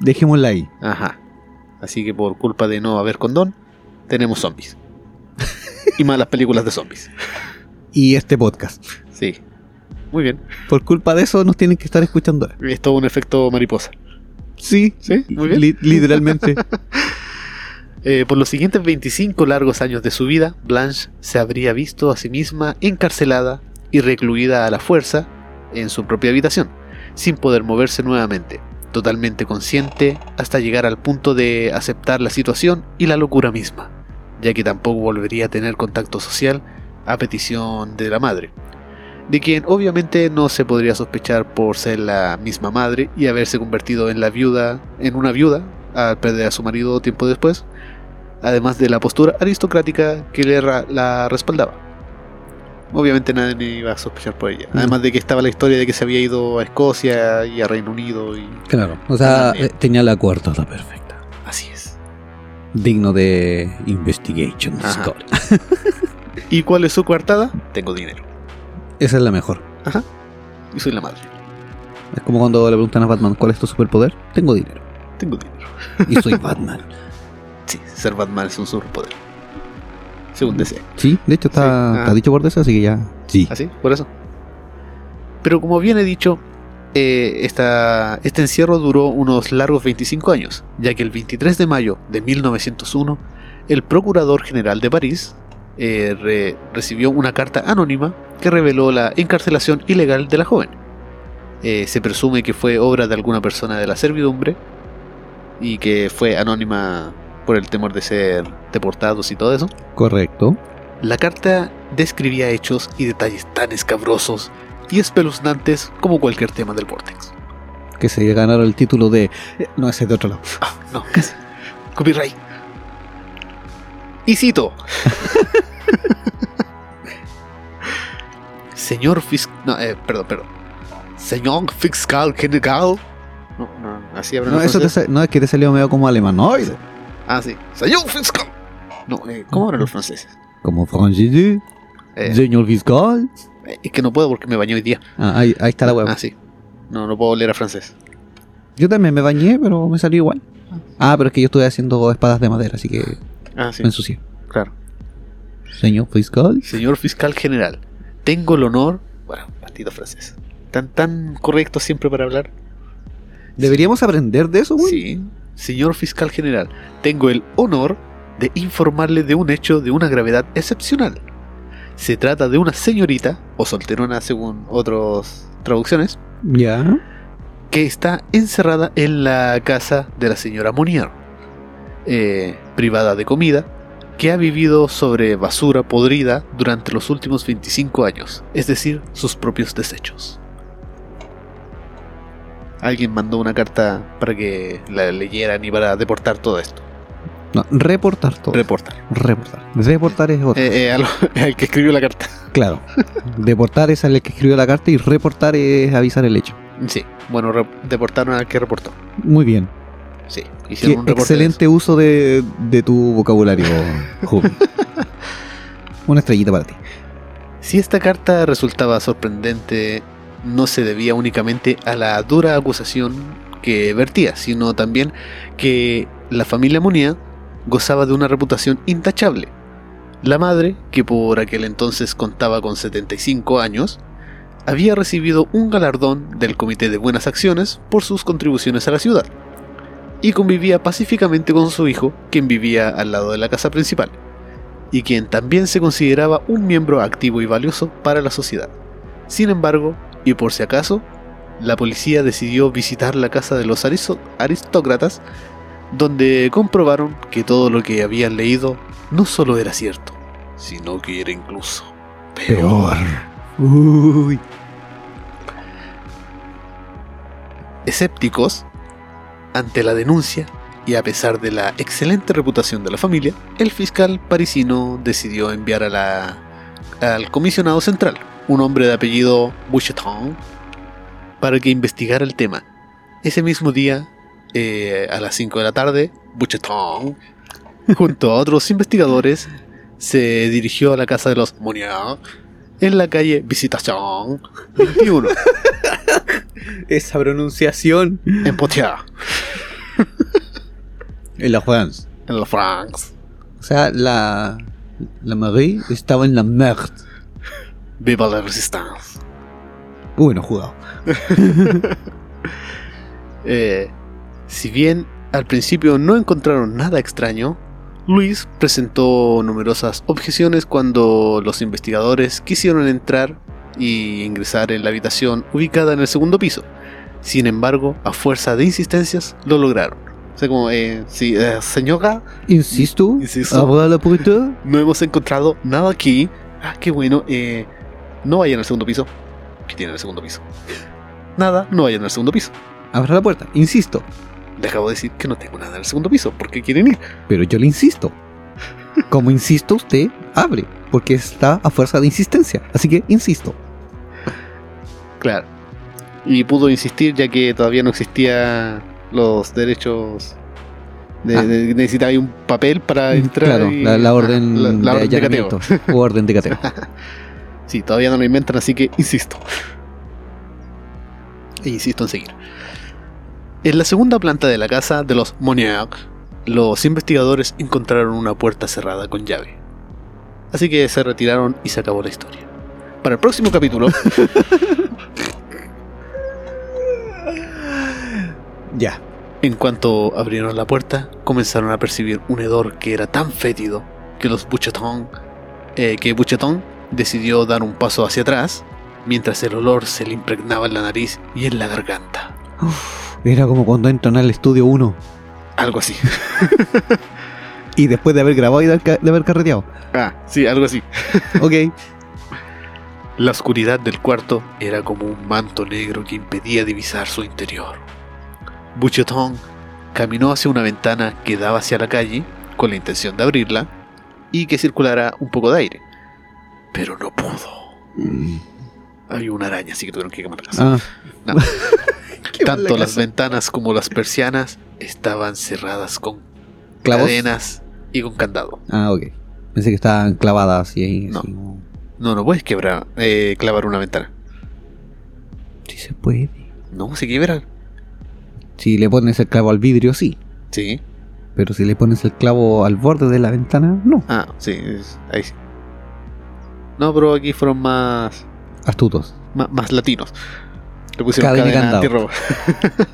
[0.00, 0.68] Dejémosla ahí.
[0.82, 1.18] Ajá.
[1.80, 3.54] Así que por culpa de no haber condón,
[4.10, 4.76] tenemos zombies.
[5.96, 7.10] y malas películas de zombies.
[7.92, 8.84] Y este podcast.
[9.12, 9.36] Sí.
[10.12, 10.38] Muy bien.
[10.68, 12.50] Por culpa de eso nos tienen que estar escuchando.
[12.60, 13.90] Es todo un efecto mariposa.
[14.56, 15.60] Sí, Sí, muy bien.
[15.60, 16.54] li- literalmente.
[18.02, 22.16] Eh, por los siguientes 25 largos años de su vida, Blanche se habría visto a
[22.16, 25.28] sí misma encarcelada y recluida a la fuerza
[25.74, 26.70] en su propia habitación,
[27.12, 28.58] sin poder moverse nuevamente,
[28.90, 33.90] totalmente consciente hasta llegar al punto de aceptar la situación y la locura misma,
[34.40, 36.62] ya que tampoco volvería a tener contacto social
[37.06, 38.50] a petición de la madre,
[39.28, 44.10] de quien obviamente no se podría sospechar por ser la misma madre y haberse convertido
[44.10, 45.62] en la viuda, en una viuda
[45.94, 47.64] al perder a su marido tiempo después,
[48.42, 51.90] además de la postura aristocrática que le la respaldaba.
[52.92, 54.66] Obviamente nadie iba a sospechar por ella.
[54.74, 57.68] Además de que estaba la historia de que se había ido a Escocia y a
[57.68, 58.98] Reino Unido y claro.
[59.08, 61.16] O sea, eh, tenía la coartada perfecta.
[61.46, 61.79] así es.
[62.74, 64.92] Digno de Investigation Ajá.
[65.04, 65.24] Score.
[66.50, 67.50] ¿Y cuál es su coartada?
[67.72, 68.22] Tengo dinero.
[68.98, 69.60] Esa es la mejor.
[70.74, 71.18] Y soy la madre.
[72.16, 74.14] Es como cuando le preguntan a Batman, ¿cuál es tu superpoder?
[74.34, 74.80] Tengo dinero.
[75.18, 75.68] Tengo dinero.
[76.08, 76.80] Y soy Batman.
[77.66, 79.12] Sí, ser Batman es un superpoder.
[80.32, 80.80] Según DC.
[80.96, 81.68] Sí, de hecho está, Sí.
[81.70, 81.96] Ah.
[82.00, 82.98] está dicho por eso, así que ya.
[83.28, 83.46] Sí.
[83.48, 83.70] ¿Así?
[83.80, 84.08] Por eso.
[85.42, 86.40] Pero como bien he dicho,
[86.94, 91.98] eh, esta- este encierro duró unos largos 25 años, ya que el 23 de mayo
[92.10, 93.18] de 1901,
[93.68, 95.34] el Procurador General de París
[95.78, 100.68] eh, re- recibió una carta anónima que reveló la encarcelación ilegal de la joven.
[101.62, 104.56] Eh, se presume que fue obra de alguna persona de la servidumbre
[105.60, 107.12] y que fue anónima
[107.46, 109.68] por el temor de ser deportados y todo eso.
[109.94, 110.56] Correcto.
[111.02, 114.50] La carta describía hechos y detalles tan escabrosos
[114.92, 117.32] y espeluznantes como cualquier tema del Vortex.
[117.98, 119.30] Que se ganaron el título de.
[119.58, 120.40] eh, No, ese es de otro lado.
[120.60, 121.32] Ah, no, casi.
[121.94, 122.34] Copyright.
[124.26, 124.72] Y cito.
[128.74, 129.54] Señor fiscal...
[129.66, 130.46] No, eh, perdón, perdón.
[131.16, 132.96] Señor fiscal general...
[133.58, 136.74] No, no, así hablan No, eso te no es que te salió medio como alemanoide.
[137.26, 137.56] Ah, sí.
[137.74, 138.46] Señor fiscal...
[139.06, 140.38] No, eh, ¿cómo hablan los franceses?
[140.62, 141.58] Como francés.
[142.16, 143.28] Eh, Señor fiscal.
[143.82, 145.00] Es que no puedo porque me bañé hoy día.
[145.18, 146.06] Ah, ahí, ahí está la web.
[146.08, 146.34] Ah, sí.
[146.90, 147.94] No, no puedo leer a francés.
[148.76, 150.40] Yo también me bañé, pero me salió igual.
[150.98, 153.02] Ah, pero es que yo estuve haciendo espadas de madera, así que
[153.56, 153.82] Ah, sí.
[153.82, 154.18] me ensucié.
[154.48, 154.72] Claro.
[155.80, 156.62] Señor fiscal.
[156.62, 157.78] Señor fiscal general,
[158.24, 159.00] tengo el honor.
[159.26, 160.34] Bueno, maldito francés.
[160.70, 162.50] Tan, tan correcto siempre para hablar.
[163.56, 164.90] Deberíamos aprender de eso, güey.
[164.90, 165.22] Sí.
[165.54, 166.68] Señor fiscal general,
[167.02, 167.96] tengo el honor
[168.38, 171.20] de informarle de un hecho de una gravedad excepcional.
[172.00, 176.98] Se trata de una señorita, o solterona según otras traducciones, Ya.
[177.70, 181.10] que está encerrada en la casa de la señora Monier,
[182.06, 183.66] eh, privada de comida,
[184.16, 189.74] que ha vivido sobre basura podrida durante los últimos 25 años, es decir, sus propios
[189.74, 190.40] desechos.
[192.80, 196.80] Alguien mandó una carta para que la leyeran y para deportar todo esto.
[197.52, 198.54] No, reportar todo.
[198.54, 198.94] Reportar.
[199.10, 199.72] reportar.
[199.74, 200.62] Deportar es otro.
[200.62, 202.26] Eh, eh, al, al que escribió la carta.
[202.52, 202.80] Claro.
[203.36, 206.54] Deportar es al que escribió la carta y reportar es avisar el hecho.
[206.86, 207.04] Sí.
[207.28, 207.52] Bueno,
[207.88, 208.92] deportaron al que reportó.
[209.22, 209.68] Muy bien.
[210.28, 210.42] Sí.
[210.66, 213.66] Qué Hicieron un reporte de excelente uso de, de tu vocabulario,
[214.24, 214.48] Jubi.
[216.06, 216.74] Una estrellita para ti.
[217.60, 220.02] Si esta carta resultaba sorprendente,
[220.44, 223.14] no se debía únicamente a la dura acusación
[223.60, 225.12] que vertía, sino también
[225.56, 227.16] que la familia Munía
[227.66, 229.48] gozaba de una reputación intachable.
[230.22, 233.98] La madre, que por aquel entonces contaba con 75 años,
[234.66, 239.24] había recibido un galardón del Comité de Buenas Acciones por sus contribuciones a la ciudad,
[240.20, 244.10] y convivía pacíficamente con su hijo, quien vivía al lado de la casa principal,
[244.92, 248.68] y quien también se consideraba un miembro activo y valioso para la sociedad.
[249.28, 251.00] Sin embargo, y por si acaso,
[251.62, 255.22] la policía decidió visitar la casa de los aristócratas,
[255.92, 258.76] donde comprobaron que todo lo que habían leído
[259.10, 260.12] no solo era cierto,
[260.56, 261.84] sino que era incluso
[262.34, 262.96] peor.
[263.58, 264.38] Uy.
[267.86, 268.64] Escépticos,
[269.52, 270.46] ante la denuncia
[270.86, 275.82] y a pesar de la excelente reputación de la familia, el fiscal parisino decidió enviar
[275.82, 276.38] a la,
[277.00, 280.36] al comisionado central, un hombre de apellido Boucheton,
[281.40, 282.64] para que investigara el tema.
[283.22, 284.08] Ese mismo día,
[284.54, 287.16] eh, a las 5 de la tarde, Boucheton,
[287.96, 289.48] junto a otros investigadores,
[289.98, 291.90] se dirigió a la casa de los Monier
[292.80, 294.40] en la calle Visitation
[294.76, 295.28] 21,
[296.88, 298.20] Esa pronunciación.
[298.24, 299.00] en Poitiers.
[301.38, 302.06] En la France.
[302.26, 303.14] En la France.
[303.58, 304.58] O sea, la.
[305.24, 306.90] La Marie estaba en la merde.
[307.98, 309.18] Viva la Resistance.
[310.18, 310.74] Bueno jugado.
[313.46, 313.90] Eh,
[314.50, 317.56] si bien al principio no encontraron nada extraño,
[318.08, 323.38] Luis presentó numerosas objeciones cuando los investigadores quisieron entrar
[323.78, 326.64] y ingresar en la habitación ubicada en el segundo piso.
[327.20, 329.98] Sin embargo, a fuerza de insistencias, lo lograron.
[330.34, 333.18] O sea, como, eh, sí, eh, señora, Insisto.
[333.20, 333.56] Insisto.
[333.56, 334.52] ¿Habrá la puerta?
[334.64, 336.28] no hemos encontrado nada aquí.
[336.60, 337.24] Ah, qué bueno.
[337.28, 337.66] Eh,
[338.24, 339.06] no vayan al segundo piso.
[339.68, 340.40] ¿Qué tiene en el segundo piso?
[341.36, 342.50] Nada, no vayan al segundo piso.
[342.92, 343.46] Habrá la puerta.
[343.54, 344.02] Insisto.
[344.60, 346.32] Le acabo de decir que no tengo nada en el segundo piso.
[346.32, 346.98] ¿Por qué quieren ir?
[347.28, 348.12] Pero yo le insisto.
[349.08, 350.64] Como insisto, usted abre.
[350.90, 352.60] Porque está a fuerza de insistencia.
[352.74, 353.54] Así que insisto.
[355.20, 355.46] Claro.
[356.26, 360.36] Y pudo insistir ya que todavía no existía los derechos.
[361.24, 361.42] De, Ah.
[361.42, 363.46] de- necesitaba un papel para entrar.
[363.46, 365.58] claro, y- la, la orden Ah, la- la de orden de allanamiento.
[365.58, 365.80] cateo.
[365.96, 366.58] o orden de cateo.
[367.66, 369.36] Sí, todavía no lo inventan, así que insisto.
[371.64, 372.28] E insisto en seguir.
[373.62, 375.86] En la segunda planta de la casa de los Monier,
[376.46, 379.56] los investigadores encontraron una puerta cerrada con llave.
[380.52, 382.40] Así que se retiraron y se acabó la historia.
[383.02, 383.88] Para el próximo capítulo,
[388.78, 389.00] Ya.
[389.42, 393.82] en cuanto abrieron la puerta, comenzaron a percibir un hedor que era tan fétido
[394.18, 395.08] que los Buchetón,
[395.76, 398.64] eh, que Buchetón decidió dar un paso hacia atrás,
[399.06, 402.36] mientras el olor se le impregnaba en la nariz y en la garganta.
[403.24, 404.94] Era como cuando entran al estudio 1
[405.56, 405.94] Algo así.
[407.76, 409.64] y después de haber grabado y de haber carreteado.
[409.94, 410.82] Ah, sí, algo así.
[411.40, 411.72] Ok.
[413.18, 417.76] La oscuridad del cuarto era como un manto negro que impedía divisar su interior.
[418.76, 419.36] Buchetón
[419.92, 422.24] caminó hacia una ventana que daba hacia la calle
[422.56, 423.66] con la intención de abrirla
[424.32, 425.82] y que circulara un poco de aire.
[426.72, 427.74] Pero no pudo.
[429.10, 430.74] Hay una araña, así que tuvieron que quemar la casa.
[430.74, 430.78] Ah.
[431.26, 431.34] No.
[432.44, 436.18] Tanto las ventanas como las persianas estaban cerradas con
[436.82, 437.06] ¿Clavos?
[437.06, 438.58] cadenas y con candado.
[438.70, 439.04] Ah, ok.
[439.54, 441.00] Pensé que estaban clavadas y ahí.
[441.06, 441.20] No.
[441.20, 441.60] así como-
[441.98, 444.10] No, no puedes quebrar, eh, clavar una ventana.
[445.68, 446.30] Sí se puede.
[446.72, 447.42] No, se quiebra.
[448.56, 450.16] Si le pones el clavo al vidrio, sí.
[450.50, 450.80] Sí.
[451.34, 454.02] Pero si le pones el clavo al borde de la ventana, no.
[454.08, 455.32] Ah, sí, es- ahí sí.
[456.78, 458.26] No, pero aquí fueron más,
[458.64, 459.14] Astutos.
[459.34, 460.12] más, más latinos.
[460.96, 462.10] Le pusieron Cadena cadena antirrobo.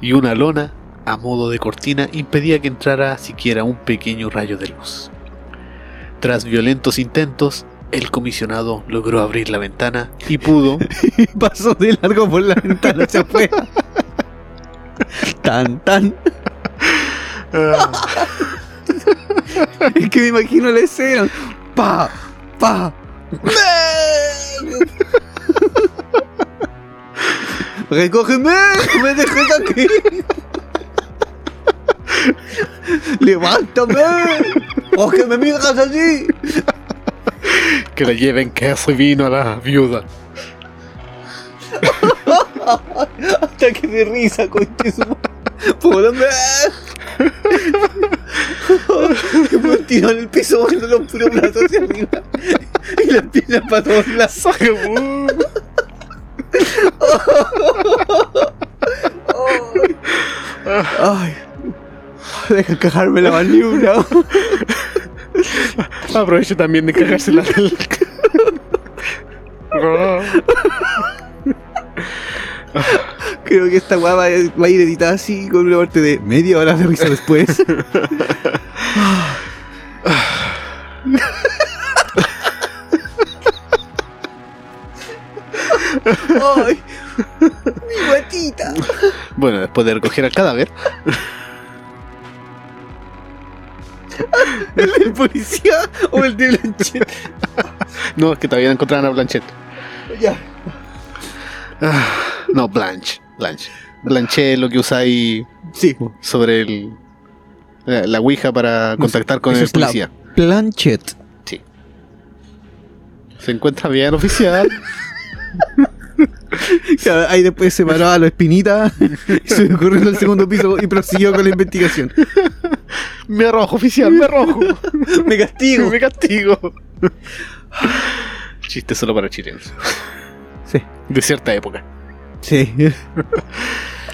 [0.00, 0.72] y una lona
[1.04, 5.10] a modo de cortina impedía que entrara siquiera un pequeño rayo de luz.
[6.20, 10.78] Tras violentos intentos, el comisionado logró abrir la ventana y pudo,
[11.38, 13.50] Pasó de largo por la ventana, se fue.
[15.42, 16.14] tan, tan.
[19.94, 21.28] Es que me imagino la escena.
[21.74, 22.08] Pa,
[22.58, 22.92] pa.
[27.92, 28.54] ¡Recógeme!
[29.02, 29.86] ¡Me dejes aquí!
[33.20, 34.02] ¡Levántame!
[34.94, 36.26] ¿Por qué me miras así?
[37.94, 40.04] Que le lleven queso y vino a la viuda.
[43.42, 45.74] Ataque de risa, conche su madre.
[45.78, 46.26] ¡Por dónde?
[49.50, 52.22] Que me tiró en el piso moviendo los puros brazos hacia arriba.
[53.04, 54.48] Y las piernas para todos lados.
[60.98, 61.34] Ay.
[62.48, 64.04] Deja cagarme la maniobra.
[66.14, 67.42] Aprovecho también de cagarse la
[73.44, 74.28] Creo que esta weá va,
[74.60, 77.62] va a ir editada así con una parte de media hora de risa después.
[86.66, 86.80] ¡Ay!
[87.40, 88.74] ¡Mi guatita!
[89.36, 90.70] Bueno, después de recoger el cadáver,
[94.76, 95.74] ¿El del policía
[96.10, 97.08] o el de Blanchet?
[98.16, 99.42] no, es que todavía no encontraron a Blanchett.
[100.20, 100.36] Ya.
[102.52, 103.20] No, Blanche.
[103.38, 103.70] Blanche.
[104.04, 105.96] Blanche es lo que usáis Sí.
[106.20, 106.92] sobre el,
[107.86, 110.10] la, la Ouija para contactar con Eso el policía.
[110.36, 111.16] Planchet.
[111.44, 111.60] Sí.
[113.38, 114.68] Se encuentra bien oficial.
[117.02, 118.92] Claro, Ahí después se paró a la espinita
[119.44, 122.12] y se corriendo al segundo piso y prosiguió con la investigación.
[123.28, 124.60] me arrojo, oficial, me arrojo.
[125.26, 125.90] Me castigo.
[125.90, 126.58] me castigo.
[128.68, 129.72] Chiste solo para chilenos.
[130.66, 130.82] Sí.
[131.08, 131.84] De cierta época.
[132.40, 132.74] Sí.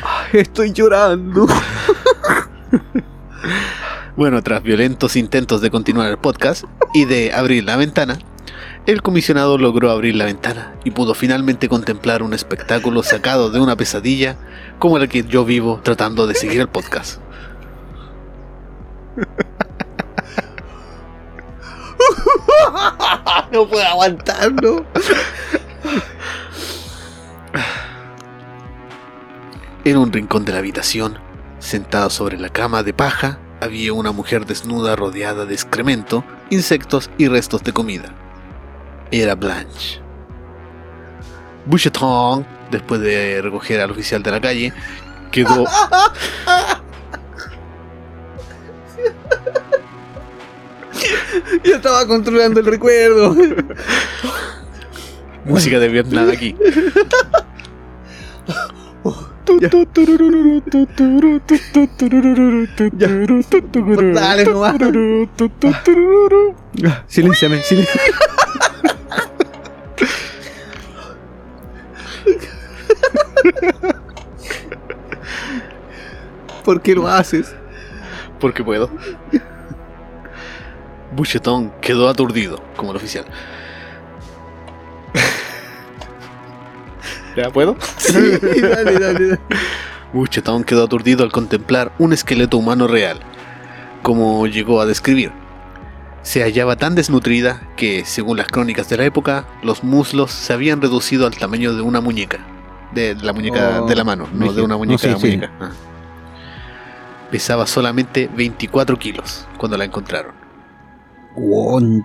[0.03, 1.47] Ay, Estoy llorando.
[4.17, 8.19] Bueno, tras violentos intentos de continuar el podcast y de abrir la ventana,
[8.87, 13.77] el comisionado logró abrir la ventana y pudo finalmente contemplar un espectáculo sacado de una
[13.77, 14.37] pesadilla
[14.79, 17.21] como el que yo vivo tratando de seguir el podcast.
[23.51, 24.85] No puedo aguantarlo.
[29.85, 31.19] En un rincón de la habitación,
[31.59, 37.29] sentada sobre la cama de paja, había una mujer desnuda rodeada de excremento, insectos y
[37.29, 38.15] restos de comida.
[39.11, 40.01] Era Blanche.
[41.67, 44.73] Boucheton, después de recoger al oficial de la calle,
[45.31, 45.65] quedó
[51.65, 53.35] Yo estaba controlando el recuerdo.
[55.45, 56.55] música de Vietnam aquí.
[64.13, 64.77] Dale nomás.
[67.07, 68.09] Silenciame, silenciame.
[76.65, 77.55] ¿Por qué lo haces?
[78.41, 78.91] Porque puedo.
[81.13, 83.25] Boucheton quedó aturdido, como el oficial.
[87.37, 87.77] ¿Ya puedo?
[87.97, 89.39] Sí, dale, dale, dale.
[90.13, 93.19] Boucheton quedó aturdido al contemplar un esqueleto humano real,
[94.03, 95.33] como llegó a describir.
[96.23, 100.83] Se hallaba tan desnutrida que, según las crónicas de la época, los muslos se habían
[100.83, 102.41] reducido al tamaño de una muñeca.
[102.95, 105.27] De la muñeca Oh, de la mano, no de una No, muñeca sí, a sí.
[105.27, 105.51] muñeca.
[105.61, 105.71] Ah.
[107.31, 110.33] Pesaba solamente 24 kilos cuando la encontraron,
[111.37, 112.03] Guau,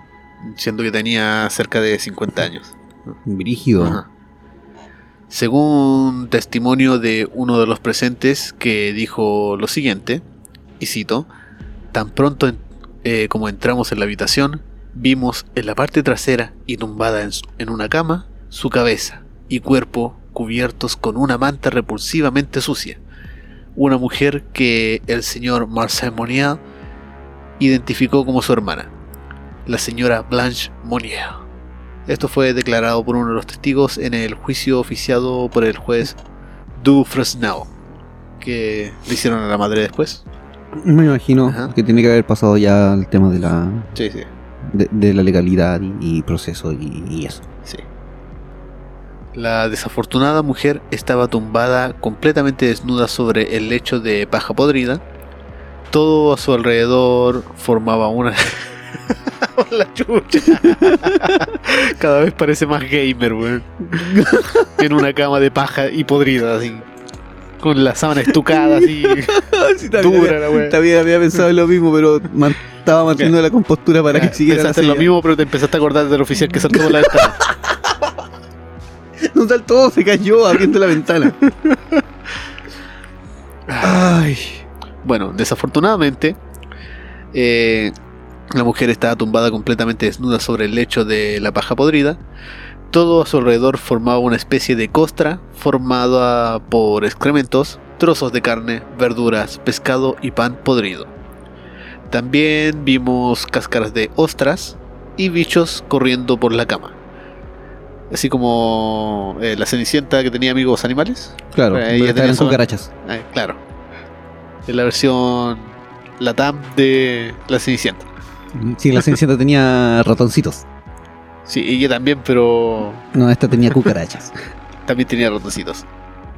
[0.56, 2.74] siendo que tenía cerca de 50 años.
[3.24, 3.84] brígido.
[3.84, 4.10] Ajá.
[5.28, 10.22] Según testimonio de uno de los presentes que dijo lo siguiente,
[10.78, 11.26] y cito,
[11.92, 12.58] tan pronto en-
[13.04, 14.60] eh, como entramos en la habitación,
[14.94, 19.60] vimos en la parte trasera y tumbada en, su- en una cama su cabeza y
[19.60, 22.98] cuerpo cubiertos con una manta repulsivamente sucia.
[23.76, 26.58] Una mujer que el señor Marcel Monnier
[27.58, 28.90] identificó como su hermana,
[29.66, 31.42] la señora Blanche Monnier.
[32.06, 36.14] Esto fue declarado por uno de los testigos en el juicio oficiado por el juez
[36.82, 37.62] Du Fresnel,
[38.40, 40.24] que le hicieron a la madre después.
[40.84, 41.72] Me imagino Ajá.
[41.72, 44.20] que tiene que haber pasado ya el tema de la, Sí, sí,
[44.72, 47.42] de, de la legalidad y, y proceso y, y eso.
[49.34, 55.00] La desafortunada mujer estaba tumbada completamente desnuda sobre el lecho de paja podrida.
[55.90, 58.32] Todo a su alrededor formaba una...
[59.70, 60.38] la chucha.
[61.98, 63.62] Cada vez parece más gamer, weón.
[64.78, 66.76] en una cama de paja y podrida, así.
[67.60, 69.04] Con la sábana estucada, así.
[69.78, 70.68] Sí, también, Dura la wea.
[70.68, 74.58] también había pensado en lo mismo, pero man- estaba manteniendo la compostura para que siguiera
[74.62, 76.98] Pensaste en lo mismo, pero te empezaste a acordar del oficial que saltó por la
[77.00, 77.34] ventana.
[79.34, 81.34] No saltó, se cayó abriendo la ventana.
[83.68, 84.36] Ay.
[85.04, 86.36] Bueno, desafortunadamente,
[87.34, 87.92] eh,
[88.54, 92.16] la mujer estaba tumbada completamente desnuda sobre el lecho de la paja podrida.
[92.90, 98.82] Todo a su alrededor formaba una especie de costra formada por excrementos, trozos de carne,
[98.98, 101.06] verduras, pescado y pan podrido.
[102.10, 104.76] También vimos cáscaras de ostras
[105.16, 107.03] y bichos corriendo por la cama.
[108.12, 111.34] Así como eh, la cenicienta que tenía amigos animales.
[111.54, 112.92] Claro, Ella ella tenía cucarachas.
[113.08, 113.56] Ah, claro.
[114.66, 115.58] Es la versión
[116.20, 118.04] Latam de la Cenicienta.
[118.76, 120.64] Sí, la cenicienta tenía ratoncitos.
[121.44, 124.32] Sí, ella también, pero No, esta tenía cucarachas.
[124.86, 125.84] también tenía ratoncitos.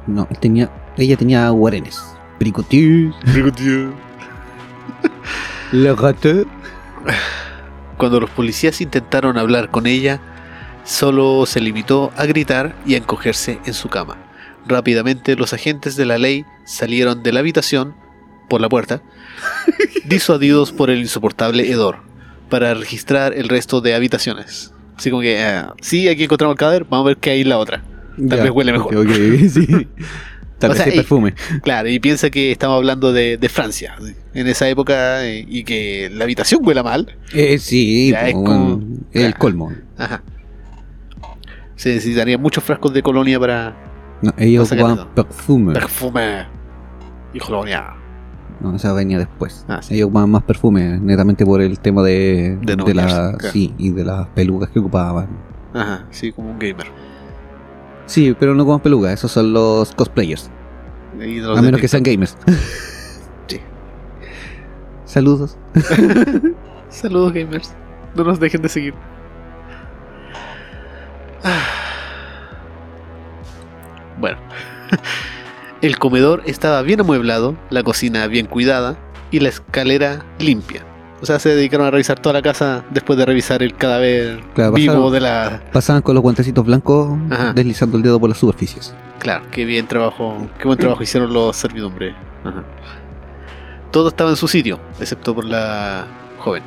[0.07, 2.01] No, tenía, ella tenía guarenes.
[2.39, 3.13] Pricotis.
[5.71, 6.45] Le gâteau.
[7.97, 10.19] Cuando los policías intentaron hablar con ella,
[10.87, 14.17] solo se limitó a gritar y a encogerse en su cama.
[14.65, 17.93] Rápidamente los agentes de la ley salieron de la habitación
[18.49, 19.01] por la puerta,
[20.05, 21.97] disuadidos por el insoportable hedor,
[22.49, 24.73] para registrar el resto de habitaciones.
[24.95, 27.49] Así como que, ah, sí, aquí encontramos el cadáver, vamos a ver qué hay en
[27.49, 27.83] la otra.
[28.17, 28.93] Tal Ya, vez huele mejor.
[29.49, 29.67] sí.
[30.59, 31.35] Tal O vez sea, hay y- perfume.
[31.61, 33.95] Claro, y piensa que estamos hablando de, de Francia,
[34.33, 37.15] en esa época, eh, y que la habitación huela mal.
[37.31, 39.71] Eh, sí, Ya, es como- bueno, el colmo.
[39.99, 40.23] Ajá.
[41.77, 43.73] Se necesitarían muchos frascos de colonia para
[44.21, 45.73] No, ellos ocupaban perfume.
[45.73, 46.45] perfume
[47.33, 47.93] y colonia.
[48.59, 49.63] No, esa venía después.
[49.69, 49.93] Ah, sí.
[49.95, 53.37] Ellos ocupaban más perfume, netamente por el tema de, De de la, claro.
[53.53, 55.27] sí, y de las pelucas que ocupaban.
[55.73, 56.87] Ajá, sí, como un gamer.
[58.07, 60.49] Sí, pero no ocupan pelucas, esos son los cosplayers.
[61.19, 62.37] Y de los A menos que sean gamers.
[63.47, 63.61] Sí.
[65.05, 65.57] Saludos.
[66.89, 67.73] Saludos, gamers.
[68.15, 68.93] No nos dejen de seguir.
[74.19, 74.37] Bueno.
[75.81, 78.97] El comedor estaba bien amueblado, la cocina bien cuidada
[79.29, 80.83] y la escalera limpia.
[81.21, 84.71] O sea, se dedicaron a revisar toda la casa después de revisar el cadáver Claro,
[84.73, 85.61] vivo pasaron- de la...
[85.71, 87.53] Pasaban con los guantecitos blancos Ajá.
[87.53, 88.93] deslizando el dedo por las superficies.
[89.19, 92.15] Claro, qué bien trabajo, qué buen trabajo hicieron los servidumbre.
[92.43, 92.63] Ajá.
[93.91, 96.05] Todo estaba en su sitio, excepto por la
[96.39, 96.63] joven.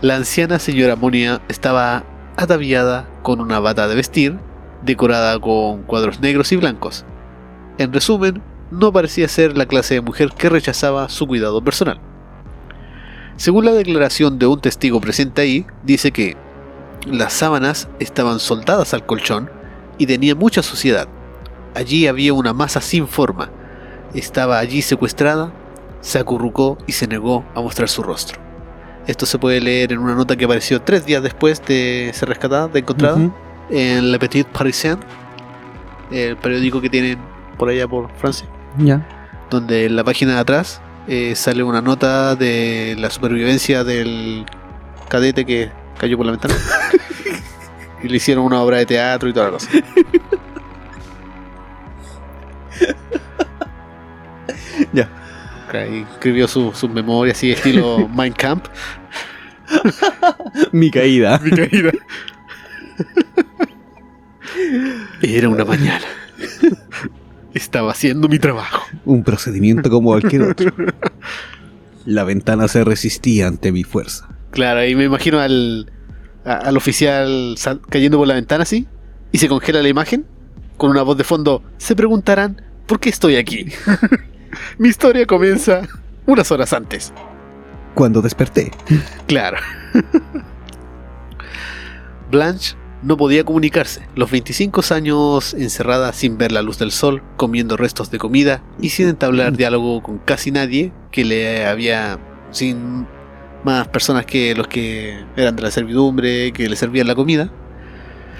[0.00, 2.02] La anciana señora Monia estaba
[2.36, 4.38] ataviada con una bata de vestir,
[4.82, 7.04] decorada con cuadros negros y blancos.
[7.78, 12.00] En resumen, no parecía ser la clase de mujer que rechazaba su cuidado personal.
[13.36, 16.36] Según la declaración de un testigo presente ahí, dice que
[17.06, 19.50] las sábanas estaban soldadas al colchón
[19.98, 21.08] y tenía mucha suciedad.
[21.74, 23.50] Allí había una masa sin forma.
[24.14, 25.52] Estaba allí secuestrada,
[26.00, 28.49] se acurrucó y se negó a mostrar su rostro.
[29.06, 32.68] Esto se puede leer en una nota que apareció tres días después de ser rescatada,
[32.68, 33.18] de encontrada,
[33.70, 34.98] en Le Petit Parisien,
[36.10, 37.18] el periódico que tienen
[37.56, 38.46] por allá por Francia,
[38.78, 39.06] Ya.
[39.50, 44.44] donde en la página de atrás eh, sale una nota de la supervivencia del
[45.08, 46.54] cadete que cayó por la ventana.
[48.02, 49.70] y le hicieron una obra de teatro y toda la cosa.
[54.92, 55.08] Ya.
[55.78, 58.68] Ahí escribió su- sus memorias así estilo Mein Kampf.
[60.72, 61.40] Mi caída.
[65.22, 66.04] Era una mañana.
[67.54, 68.84] Estaba haciendo mi trabajo.
[69.04, 70.72] Un procedimiento como cualquier otro.
[72.06, 74.28] La ventana se resistía ante mi fuerza.
[74.50, 75.90] Claro, y me imagino al,
[76.44, 78.86] a- al oficial sal- cayendo por la ventana así
[79.32, 80.24] y se congela la imagen
[80.76, 81.62] con una voz de fondo.
[81.78, 83.66] Se preguntarán por qué estoy aquí.
[84.78, 85.82] Mi historia comienza
[86.26, 87.12] unas horas antes.
[87.94, 88.70] Cuando desperté.
[89.26, 89.58] Claro.
[92.30, 94.06] Blanche no podía comunicarse.
[94.14, 98.90] Los 25 años encerrada sin ver la luz del sol, comiendo restos de comida y
[98.90, 102.18] sin entablar diálogo con casi nadie que le había
[102.50, 103.06] sin
[103.64, 107.50] más personas que los que eran de la servidumbre, que le servían la comida.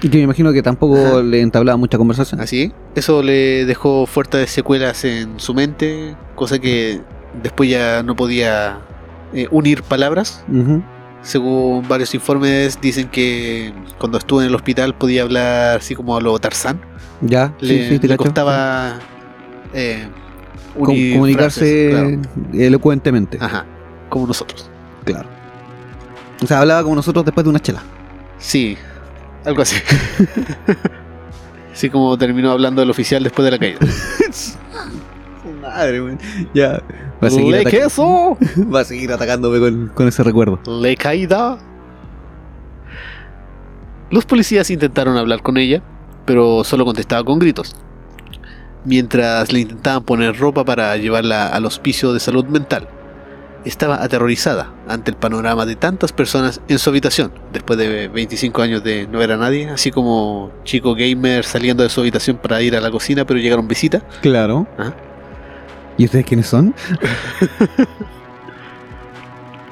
[0.01, 1.21] Y que me imagino que tampoco Ajá.
[1.21, 2.41] le entablaba mucha conversación.
[2.41, 2.71] Así.
[2.95, 7.01] Eso le dejó fuertes secuelas en su mente, cosa que
[7.41, 8.79] después ya no podía
[9.33, 10.43] eh, unir palabras.
[11.21, 16.21] Según varios informes, dicen que cuando estuvo en el hospital podía hablar así como a
[16.21, 16.81] lo Tarzán.
[17.21, 18.97] Ya, Le, sí, sí, te le costaba
[19.73, 20.07] eh,
[20.75, 22.19] unir comunicarse frases,
[22.59, 23.37] elocuentemente.
[23.39, 23.65] Ajá,
[24.09, 24.67] como nosotros.
[25.05, 25.29] Claro.
[26.41, 27.83] O sea, hablaba como nosotros después de una chela.
[28.39, 28.75] Sí,
[29.45, 29.77] algo así.
[31.73, 33.79] Así como terminó hablando el oficial después de la caída.
[35.61, 36.19] Madre, weón.
[36.53, 36.81] Ya.
[37.23, 38.37] Va a seguir, ¡Le queso!
[38.73, 40.59] va a seguir atacándome con, con ese recuerdo.
[40.67, 41.57] Le caída.
[44.09, 45.81] Los policías intentaron hablar con ella,
[46.25, 47.75] pero solo contestaba con gritos.
[48.83, 52.89] Mientras le intentaban poner ropa para llevarla al hospicio de salud mental.
[53.63, 58.83] Estaba aterrorizada ante el panorama de tantas personas en su habitación, después de 25 años
[58.83, 62.75] de no ver a nadie, así como chico gamer saliendo de su habitación para ir
[62.75, 64.01] a la cocina, pero llegaron visita.
[64.21, 64.67] Claro.
[64.77, 64.95] Ajá.
[65.97, 66.73] ¿Y ustedes quiénes son?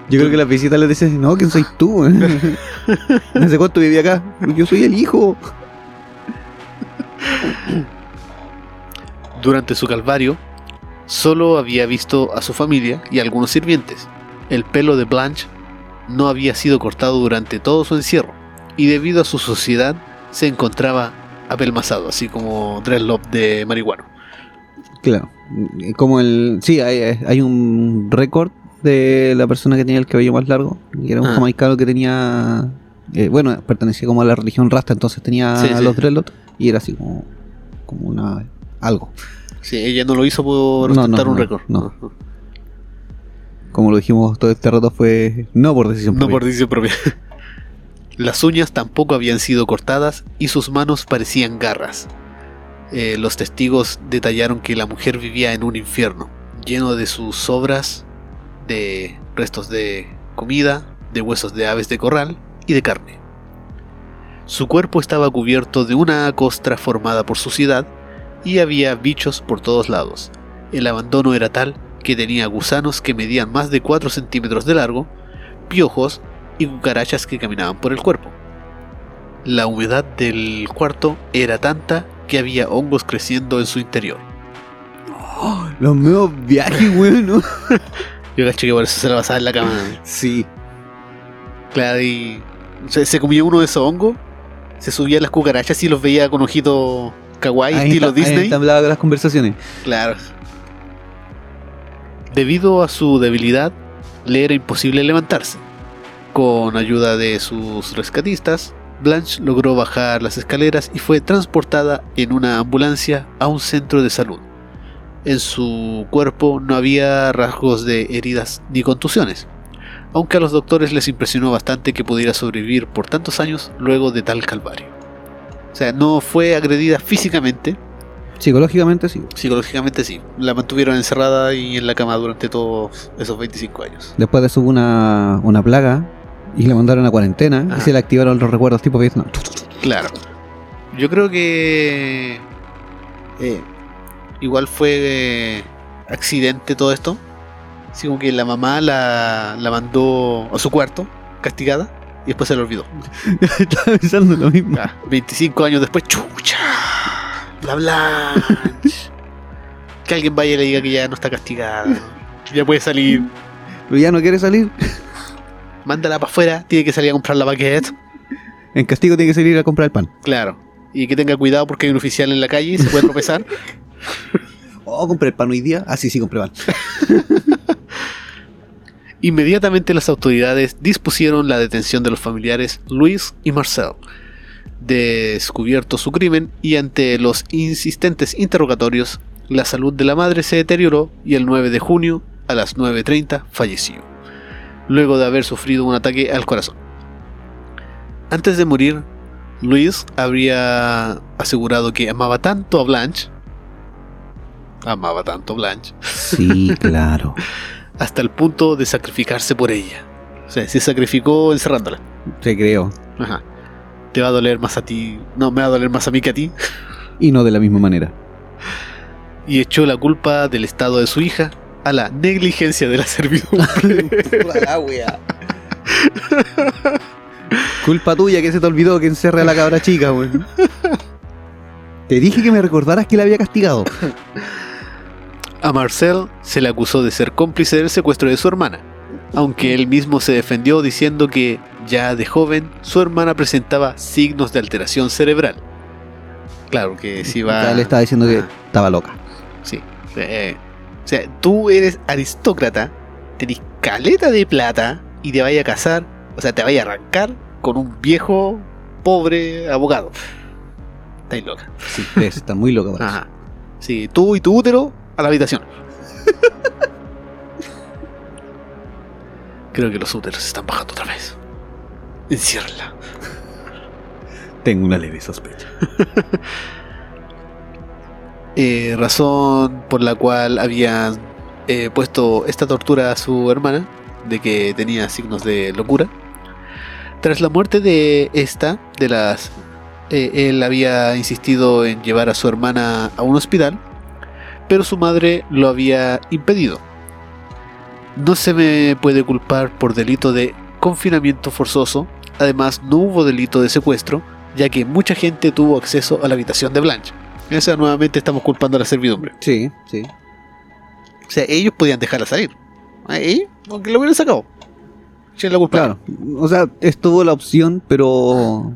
[0.09, 2.03] Yo creo que las visitas les dicen, no, ¿quién soy tú?
[3.33, 4.23] ¿Hace cuánto viví acá?
[4.55, 5.37] Yo soy el hijo.
[9.41, 10.35] Durante su calvario,
[11.09, 14.07] solo había visto a su familia y a algunos sirvientes.
[14.51, 15.47] El pelo de Blanche
[16.07, 18.31] no había sido cortado durante todo su encierro,
[18.77, 19.95] y debido a su sociedad
[20.31, 21.11] se encontraba
[21.49, 24.03] apelmazado, así como dreadlock de marihuano.
[25.01, 25.29] Claro.
[25.97, 26.59] Como el.
[26.61, 28.51] Sí, hay, hay un récord
[28.83, 30.77] de la persona que tenía el cabello más largo.
[31.01, 31.33] Y era un Ah.
[31.35, 32.67] jamaicano que tenía.
[33.15, 35.83] eh, bueno, pertenecía como a la religión rasta, entonces tenía Sí, sí.
[35.83, 36.31] los dreadlocks.
[36.59, 37.23] Y era así como.
[37.87, 38.45] Como una.
[38.81, 39.09] Algo.
[39.61, 41.61] Sí, ella no lo hizo por No, no, un no, récord.
[41.67, 41.93] no.
[43.71, 45.47] Como lo dijimos, todo este rato fue.
[45.53, 46.33] No por decisión No propia.
[46.33, 46.91] por decisión propia.
[48.17, 52.07] Las uñas tampoco habían sido cortadas y sus manos parecían garras.
[52.91, 56.29] Eh, los testigos detallaron que la mujer vivía en un infierno,
[56.65, 58.03] lleno de sus sobras,
[58.67, 60.83] de restos de comida,
[61.13, 63.19] de huesos de aves de corral y de carne.
[64.45, 67.87] Su cuerpo estaba cubierto de una costra formada por suciedad
[68.43, 70.31] y había bichos por todos lados.
[70.71, 75.07] El abandono era tal que tenía gusanos que medían más de 4 centímetros de largo,
[75.67, 76.21] piojos
[76.57, 78.29] y cucarachas que caminaban por el cuerpo.
[79.45, 84.17] La humedad del cuarto era tanta que había hongos creciendo en su interior.
[85.79, 87.41] Los medios viajes, weón, ¿no?
[88.37, 89.71] Yo caché que por eso se la pasaba en la cama.
[90.03, 90.45] Sí.
[91.73, 92.41] Claro, y
[92.87, 94.15] se, se comía uno de esos hongos,
[94.79, 98.25] se subía a las cucarachas y los veía con ojitos kawaii, Ahí estilo está- ahí
[98.25, 98.43] Disney.
[98.45, 99.55] entablaba las conversaciones.
[99.83, 100.15] Claro.
[102.33, 103.71] Debido a su debilidad,
[104.25, 105.57] le era imposible levantarse.
[106.33, 112.59] Con ayuda de sus rescatistas, Blanche logró bajar las escaleras y fue transportada en una
[112.59, 114.39] ambulancia a un centro de salud.
[115.25, 119.47] En su cuerpo no había rasgos de heridas ni contusiones,
[120.13, 124.21] aunque a los doctores les impresionó bastante que pudiera sobrevivir por tantos años luego de
[124.21, 124.85] tal calvario.
[125.79, 127.77] O sea, no fue agredida físicamente,
[128.37, 129.23] Psicológicamente sí.
[129.33, 130.19] Psicológicamente sí.
[130.37, 134.13] La mantuvieron encerrada y en la cama durante todos esos 25 años.
[134.17, 136.05] Después de eso hubo una, una plaga
[136.57, 137.77] y la mandaron a cuarentena Ajá.
[137.77, 139.27] y se le activaron los recuerdos tipo Vietnam.
[139.81, 140.09] Claro.
[140.97, 142.41] Yo creo que
[143.39, 143.61] eh,
[144.41, 145.63] igual fue eh,
[146.09, 147.15] accidente todo esto.
[147.89, 151.07] Así como que la mamá la, la mandó a su cuarto,
[151.39, 151.89] castigada,
[152.25, 152.85] y después se le olvidó.
[153.59, 154.77] Estaba pensando lo mismo.
[154.79, 156.57] Ah, 25 años después, chucha.
[157.61, 158.33] Bla bla.
[160.07, 161.85] que alguien vaya y le diga que ya no está castigada.
[162.53, 163.23] Ya puede salir.
[163.87, 164.69] Pero ya no quiere salir.
[165.85, 167.91] Mándala para afuera, tiene que salir a comprar la baguette.
[168.73, 170.09] En castigo tiene que salir a comprar el pan.
[170.23, 170.57] Claro.
[170.93, 173.45] Y que tenga cuidado porque hay un oficial en la calle y se puede tropezar.
[174.91, 175.83] Oh, compré el pan hoy día.
[175.85, 176.51] Ah, sí, sí, compré pan.
[179.21, 183.91] Inmediatamente las autoridades dispusieron la detención de los familiares Luis y Marcel.
[184.79, 191.11] Descubierto su crimen y ante los insistentes interrogatorios, la salud de la madre se deterioró
[191.25, 193.97] y el 9 de junio a las 9.30 falleció,
[194.87, 196.77] luego de haber sufrido un ataque al corazón.
[198.31, 199.03] Antes de morir,
[199.61, 203.29] Luis habría asegurado que amaba tanto a Blanche,
[204.85, 207.35] amaba tanto a Blanche, Sí, claro.
[207.99, 210.03] hasta el punto de sacrificarse por ella.
[210.47, 211.99] O sea, se sacrificó encerrándola.
[212.41, 212.91] Te creo.
[213.19, 213.43] Ajá.
[214.13, 215.19] Te va a doler más a ti.
[215.35, 216.51] No, me va a doler más a mí que a ti.
[217.19, 218.11] Y no de la misma manera.
[219.45, 221.51] Y echó la culpa del estado de su hija
[221.83, 224.09] a la negligencia de la servidumbre.
[227.85, 230.45] Culpa tuya que se te olvidó que encerré a la cabra chica, weón.
[232.07, 233.85] Te dije que me recordaras que la había castigado.
[235.61, 238.79] A Marcel se le acusó de ser cómplice del secuestro de su hermana,
[239.35, 244.59] aunque él mismo se defendió diciendo que ya de joven su hermana presentaba signos de
[244.59, 245.55] alteración cerebral.
[246.69, 247.73] Claro que si va...
[247.73, 249.15] Le estaba diciendo que estaba loca.
[249.63, 249.81] Sí.
[250.15, 250.55] eh,
[251.03, 252.91] o sea, tú eres aristócrata,
[253.37, 256.05] tenés caleta de plata y te vaya a casar,
[256.37, 258.57] o sea, te vaya a arrancar con un viejo
[259.03, 260.11] pobre abogado.
[261.23, 261.69] Estáis loca.
[261.85, 263.17] Sí, estar muy loca para eso.
[263.17, 263.27] Ajá.
[263.79, 265.61] Sí, tú y tu útero a la habitación.
[269.73, 271.35] Creo que los úteros están bajando otra vez.
[272.29, 272.93] Enciérrala.
[274.63, 275.67] Tengo una leve sospecha.
[278.55, 281.17] Eh, razón por la cual habían
[281.69, 283.87] eh, puesto esta tortura a su hermana,
[284.27, 286.09] de que tenía signos de locura.
[287.21, 289.49] Tras la muerte de esta, de las,
[290.09, 293.79] eh, él había insistido en llevar a su hermana a un hospital,
[294.69, 296.79] pero su madre lo había impedido.
[298.15, 302.07] No se me puede culpar por delito de confinamiento forzoso,
[302.39, 304.21] además no hubo delito de secuestro,
[304.55, 307.13] ya que mucha gente tuvo acceso a la habitación de Blanche.
[307.49, 309.33] Esa nuevamente estamos culpando a la servidumbre.
[309.41, 310.03] Sí, sí.
[311.27, 312.51] O sea, ellos podían dejarla salir.
[313.07, 314.45] Ahí, aunque lo hubieran sacado.
[315.37, 315.77] ¿Quién es la culpa?
[315.77, 315.99] Claro.
[316.37, 318.71] O sea, estuvo la opción, pero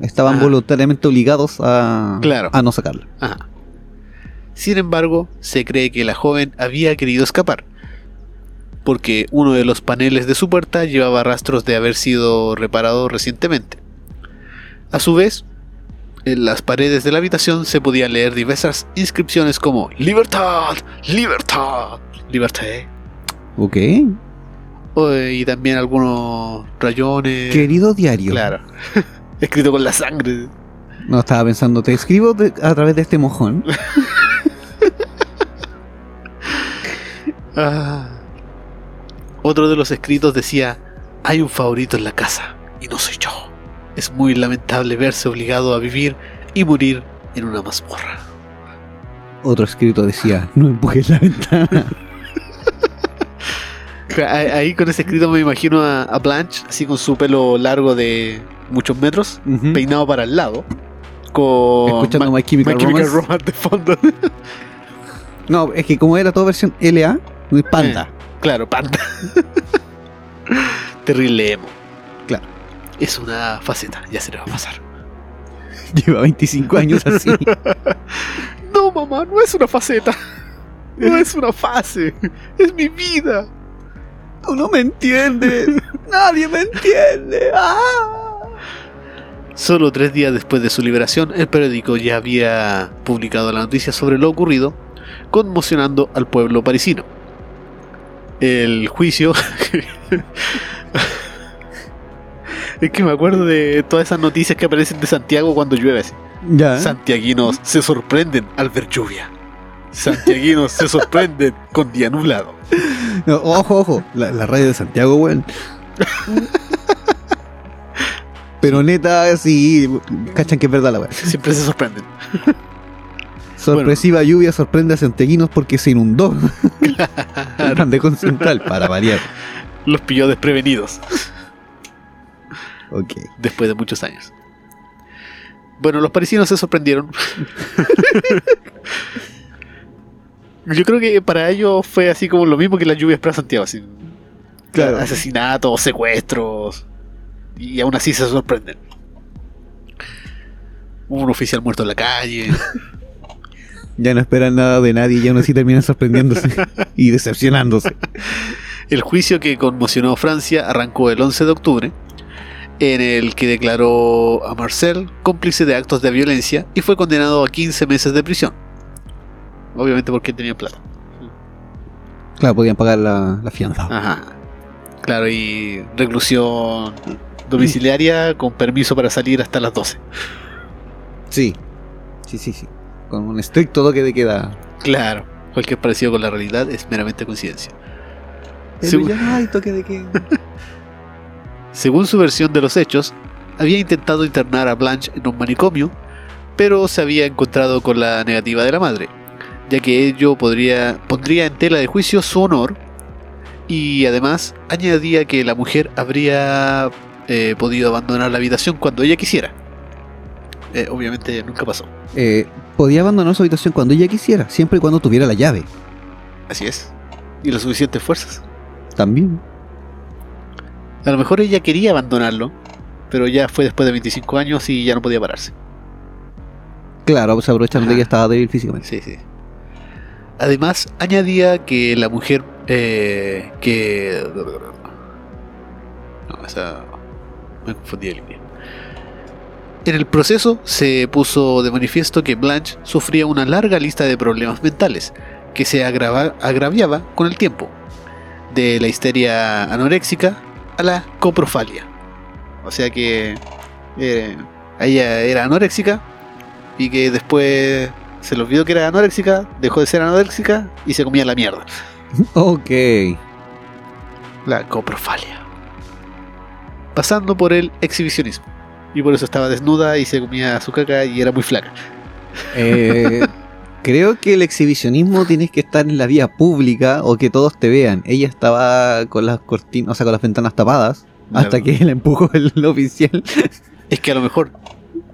[0.00, 0.44] estaban Ajá.
[0.44, 2.50] voluntariamente obligados a, Claro.
[2.52, 3.06] a no sacarla.
[3.20, 3.48] Ajá.
[4.56, 7.64] Sin embargo, se cree que la joven había querido escapar,
[8.84, 13.76] porque uno de los paneles de su puerta llevaba rastros de haber sido reparado recientemente.
[14.90, 15.44] A su vez,
[16.24, 20.74] en las paredes de la habitación se podían leer diversas inscripciones como Libertad,
[21.06, 21.98] Libertad,
[22.30, 22.88] Liberté,
[23.58, 23.76] Ok.
[25.32, 27.52] y también algunos rayones.
[27.52, 28.32] Querido diario.
[28.32, 28.60] Claro,
[29.40, 30.48] escrito con la sangre.
[31.08, 33.62] No estaba pensando, te escribo a través de este mojón.
[37.56, 38.08] Ah.
[39.42, 40.78] Otro de los escritos decía,
[41.24, 43.30] hay un favorito en la casa y no soy yo.
[43.96, 46.16] Es muy lamentable verse obligado a vivir
[46.54, 47.02] y morir
[47.34, 48.18] en una mazmorra.
[49.42, 51.86] Otro escrito decía, no empujes la ventana.
[54.28, 58.40] Ahí con ese escrito me imagino a, a Blanche, así con su pelo largo de
[58.70, 59.40] muchos metros,
[59.74, 60.64] peinado para el lado,
[61.32, 63.26] con Escuchando My Chemical My Chemical Romance.
[63.26, 63.98] Romance de fondo.
[65.48, 67.20] No, es que como era toda versión LA,
[67.50, 68.08] es panda.
[68.40, 68.98] Claro, panda.
[71.04, 71.68] Terrible emo.
[72.26, 72.44] Claro.
[72.98, 74.74] Es una faceta, ya se le va a pasar.
[75.94, 77.30] Lleva 25 años así.
[78.72, 80.14] No, mamá, no es una faceta.
[80.98, 82.14] No es una fase.
[82.58, 83.46] Es mi vida.
[84.42, 85.70] Tú no me entiendes.
[86.10, 87.52] Nadie me entiende.
[87.54, 88.42] Ah.
[89.54, 94.18] Solo tres días después de su liberación, el periódico ya había publicado la noticia sobre
[94.18, 94.74] lo ocurrido,
[95.30, 97.15] conmocionando al pueblo parisino.
[98.40, 99.32] El juicio...
[102.80, 106.00] es que me acuerdo de todas esas noticias que aparecen de Santiago cuando llueve.
[106.00, 106.12] así.
[106.50, 106.78] Ya.
[106.78, 109.30] Santiaguinos se sorprenden al ver lluvia.
[109.90, 112.54] Santiaguinos se sorprenden con día nublado.
[113.24, 114.04] No, ojo, ojo.
[114.14, 115.44] La, la radio de Santiago, weón.
[118.60, 119.88] Pero neta, sí.
[120.34, 121.12] Cachan que es verdad la weón.
[121.12, 122.04] Siempre se sorprenden.
[123.66, 126.36] Sorpresiva lluvia sorprende a santiaguinos porque se inundó.
[127.58, 129.18] El plan de con central, para variar.
[129.86, 131.00] Los pilló desprevenidos.
[132.92, 133.14] Ok.
[133.38, 134.32] después de muchos años.
[135.80, 137.10] Bueno, los parisinos se sorprendieron.
[140.66, 143.64] Yo creo que para ellos fue así como lo mismo que las lluvias para Santiago,
[143.64, 143.82] así.
[144.70, 144.98] Claro.
[144.98, 146.86] Asesinatos, secuestros.
[147.56, 148.78] Y aún así se sorprenden.
[151.08, 152.52] Hubo un oficial muerto en la calle.
[153.98, 156.50] Ya no esperan nada de nadie y aún así terminan sorprendiéndose
[156.96, 157.96] y decepcionándose.
[158.90, 161.92] El juicio que conmocionó a Francia arrancó el 11 de octubre,
[162.78, 167.48] en el que declaró a Marcel cómplice de actos de violencia y fue condenado a
[167.48, 168.52] 15 meses de prisión.
[169.76, 170.78] Obviamente porque tenía plata.
[172.38, 173.88] Claro, podían pagar la, la fianza.
[173.90, 174.22] Ajá.
[175.02, 176.92] Claro, y reclusión
[177.48, 179.98] domiciliaria con permiso para salir hasta las 12.
[181.30, 181.54] Sí.
[182.26, 182.66] Sí, sí, sí.
[183.08, 184.50] Con un estricto toque de queda.
[184.82, 187.72] Claro, cualquier parecido con la realidad es meramente coincidencia.
[188.80, 190.10] Según- ya hay toque de queda.
[191.72, 193.12] Según su versión de los hechos,
[193.58, 195.90] había intentado internar a Blanche en un manicomio,
[196.56, 199.08] pero se había encontrado con la negativa de la madre,
[199.68, 202.74] ya que ello podría, pondría en tela de juicio su honor
[203.68, 206.90] y además añadía que la mujer habría
[207.28, 209.52] eh, podido abandonar la habitación cuando ella quisiera.
[210.72, 211.84] Eh, obviamente nunca pasó.
[212.14, 212.46] Eh,
[212.76, 215.64] podía abandonar su habitación cuando ella quisiera, siempre y cuando tuviera la llave.
[216.48, 216.92] Así es.
[217.42, 218.42] Y las suficientes fuerzas.
[218.94, 219.40] También.
[221.04, 222.50] A lo mejor ella quería abandonarlo,
[223.10, 225.52] pero ya fue después de 25 años y ya no podía pararse.
[227.04, 227.94] Claro, pues Ajá.
[227.94, 228.88] que estaba débil físicamente.
[228.88, 229.16] Sí, sí.
[230.38, 234.22] Además, añadía que la mujer eh, que...
[236.28, 236.84] No, esa...
[237.64, 238.45] Me confundí de línea.
[239.86, 244.60] En el proceso se puso de manifiesto que Blanche sufría una larga lista de problemas
[244.62, 245.12] mentales
[245.54, 247.68] que se agrava- agraviaba con el tiempo,
[248.54, 250.36] de la histeria anoréxica
[250.76, 251.84] a la coprofalia.
[252.64, 253.36] O sea que
[253.96, 254.36] eh,
[254.80, 256.00] Ella era anoréxica
[256.78, 257.88] y que después
[258.20, 261.64] se le olvidó que era anoréxica, dejó de ser anoréxica y se comía la mierda.
[262.34, 262.70] Ok.
[264.46, 265.40] La coprofalia.
[266.94, 268.44] Pasando por el exhibicionismo.
[268.96, 271.70] Y por eso estaba desnuda y se comía su caca y era muy flaca.
[272.54, 273.20] Eh,
[273.82, 277.68] creo que el exhibicionismo tienes que estar en la vía pública o que todos te
[277.68, 278.02] vean.
[278.06, 282.30] Ella estaba con las cortinas, o sea, con las ventanas tapadas hasta que la empujó
[282.32, 283.22] el oficial.
[283.90, 284.50] Es que a lo mejor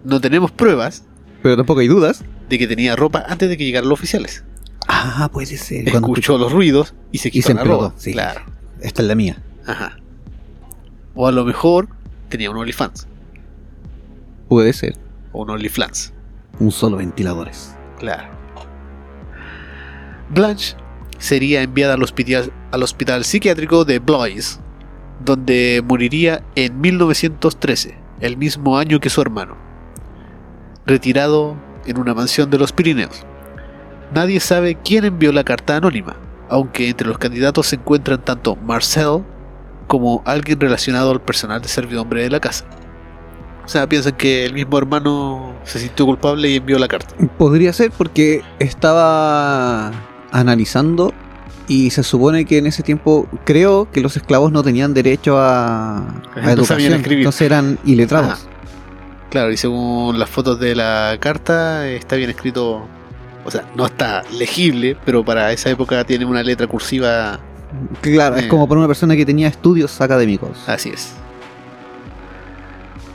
[0.04, 1.04] no tenemos pruebas
[1.42, 2.22] Pero tampoco hay dudas.
[2.48, 4.44] de que tenía ropa antes de que llegaran los oficiales.
[4.86, 5.90] Ah, puede ser.
[5.90, 7.94] Cuando Escuchó los ruidos y se Y quitó se la ropa.
[7.96, 8.12] sí.
[8.12, 8.42] Claro.
[8.80, 9.42] Esta es la mía.
[9.66, 9.96] Ajá.
[11.14, 11.88] O a lo mejor
[12.28, 13.08] tenía un OnlyFans.
[14.52, 14.98] Puede ser.
[15.32, 16.12] O un OnlyFans.
[16.60, 17.74] Un solo ventiladores.
[17.98, 18.28] Claro.
[20.28, 20.76] Blanche
[21.16, 24.60] sería enviada al hospital, al hospital psiquiátrico de Blois,
[25.24, 29.56] donde moriría en 1913, el mismo año que su hermano.
[30.84, 33.24] Retirado en una mansión de los Pirineos.
[34.14, 36.18] Nadie sabe quién envió la carta anónima,
[36.50, 39.24] aunque entre los candidatos se encuentran tanto Marcel
[39.86, 42.66] como alguien relacionado al personal de servidumbre de la casa.
[43.64, 47.14] O sea, piensan que el mismo hermano se sintió culpable y envió la carta.
[47.38, 49.92] Podría ser porque estaba
[50.32, 51.12] analizando
[51.68, 55.98] y se supone que en ese tiempo creo que los esclavos no tenían derecho a,
[56.34, 58.30] a educación, entonces eran iletrados.
[58.32, 58.40] Ajá.
[59.30, 62.86] Claro, y según las fotos de la carta, está bien escrito.
[63.44, 67.40] O sea, no está legible, pero para esa época tiene una letra cursiva.
[68.02, 68.48] Claro, es Eh.
[68.48, 70.50] como para una persona que tenía estudios académicos.
[70.66, 71.14] Así es.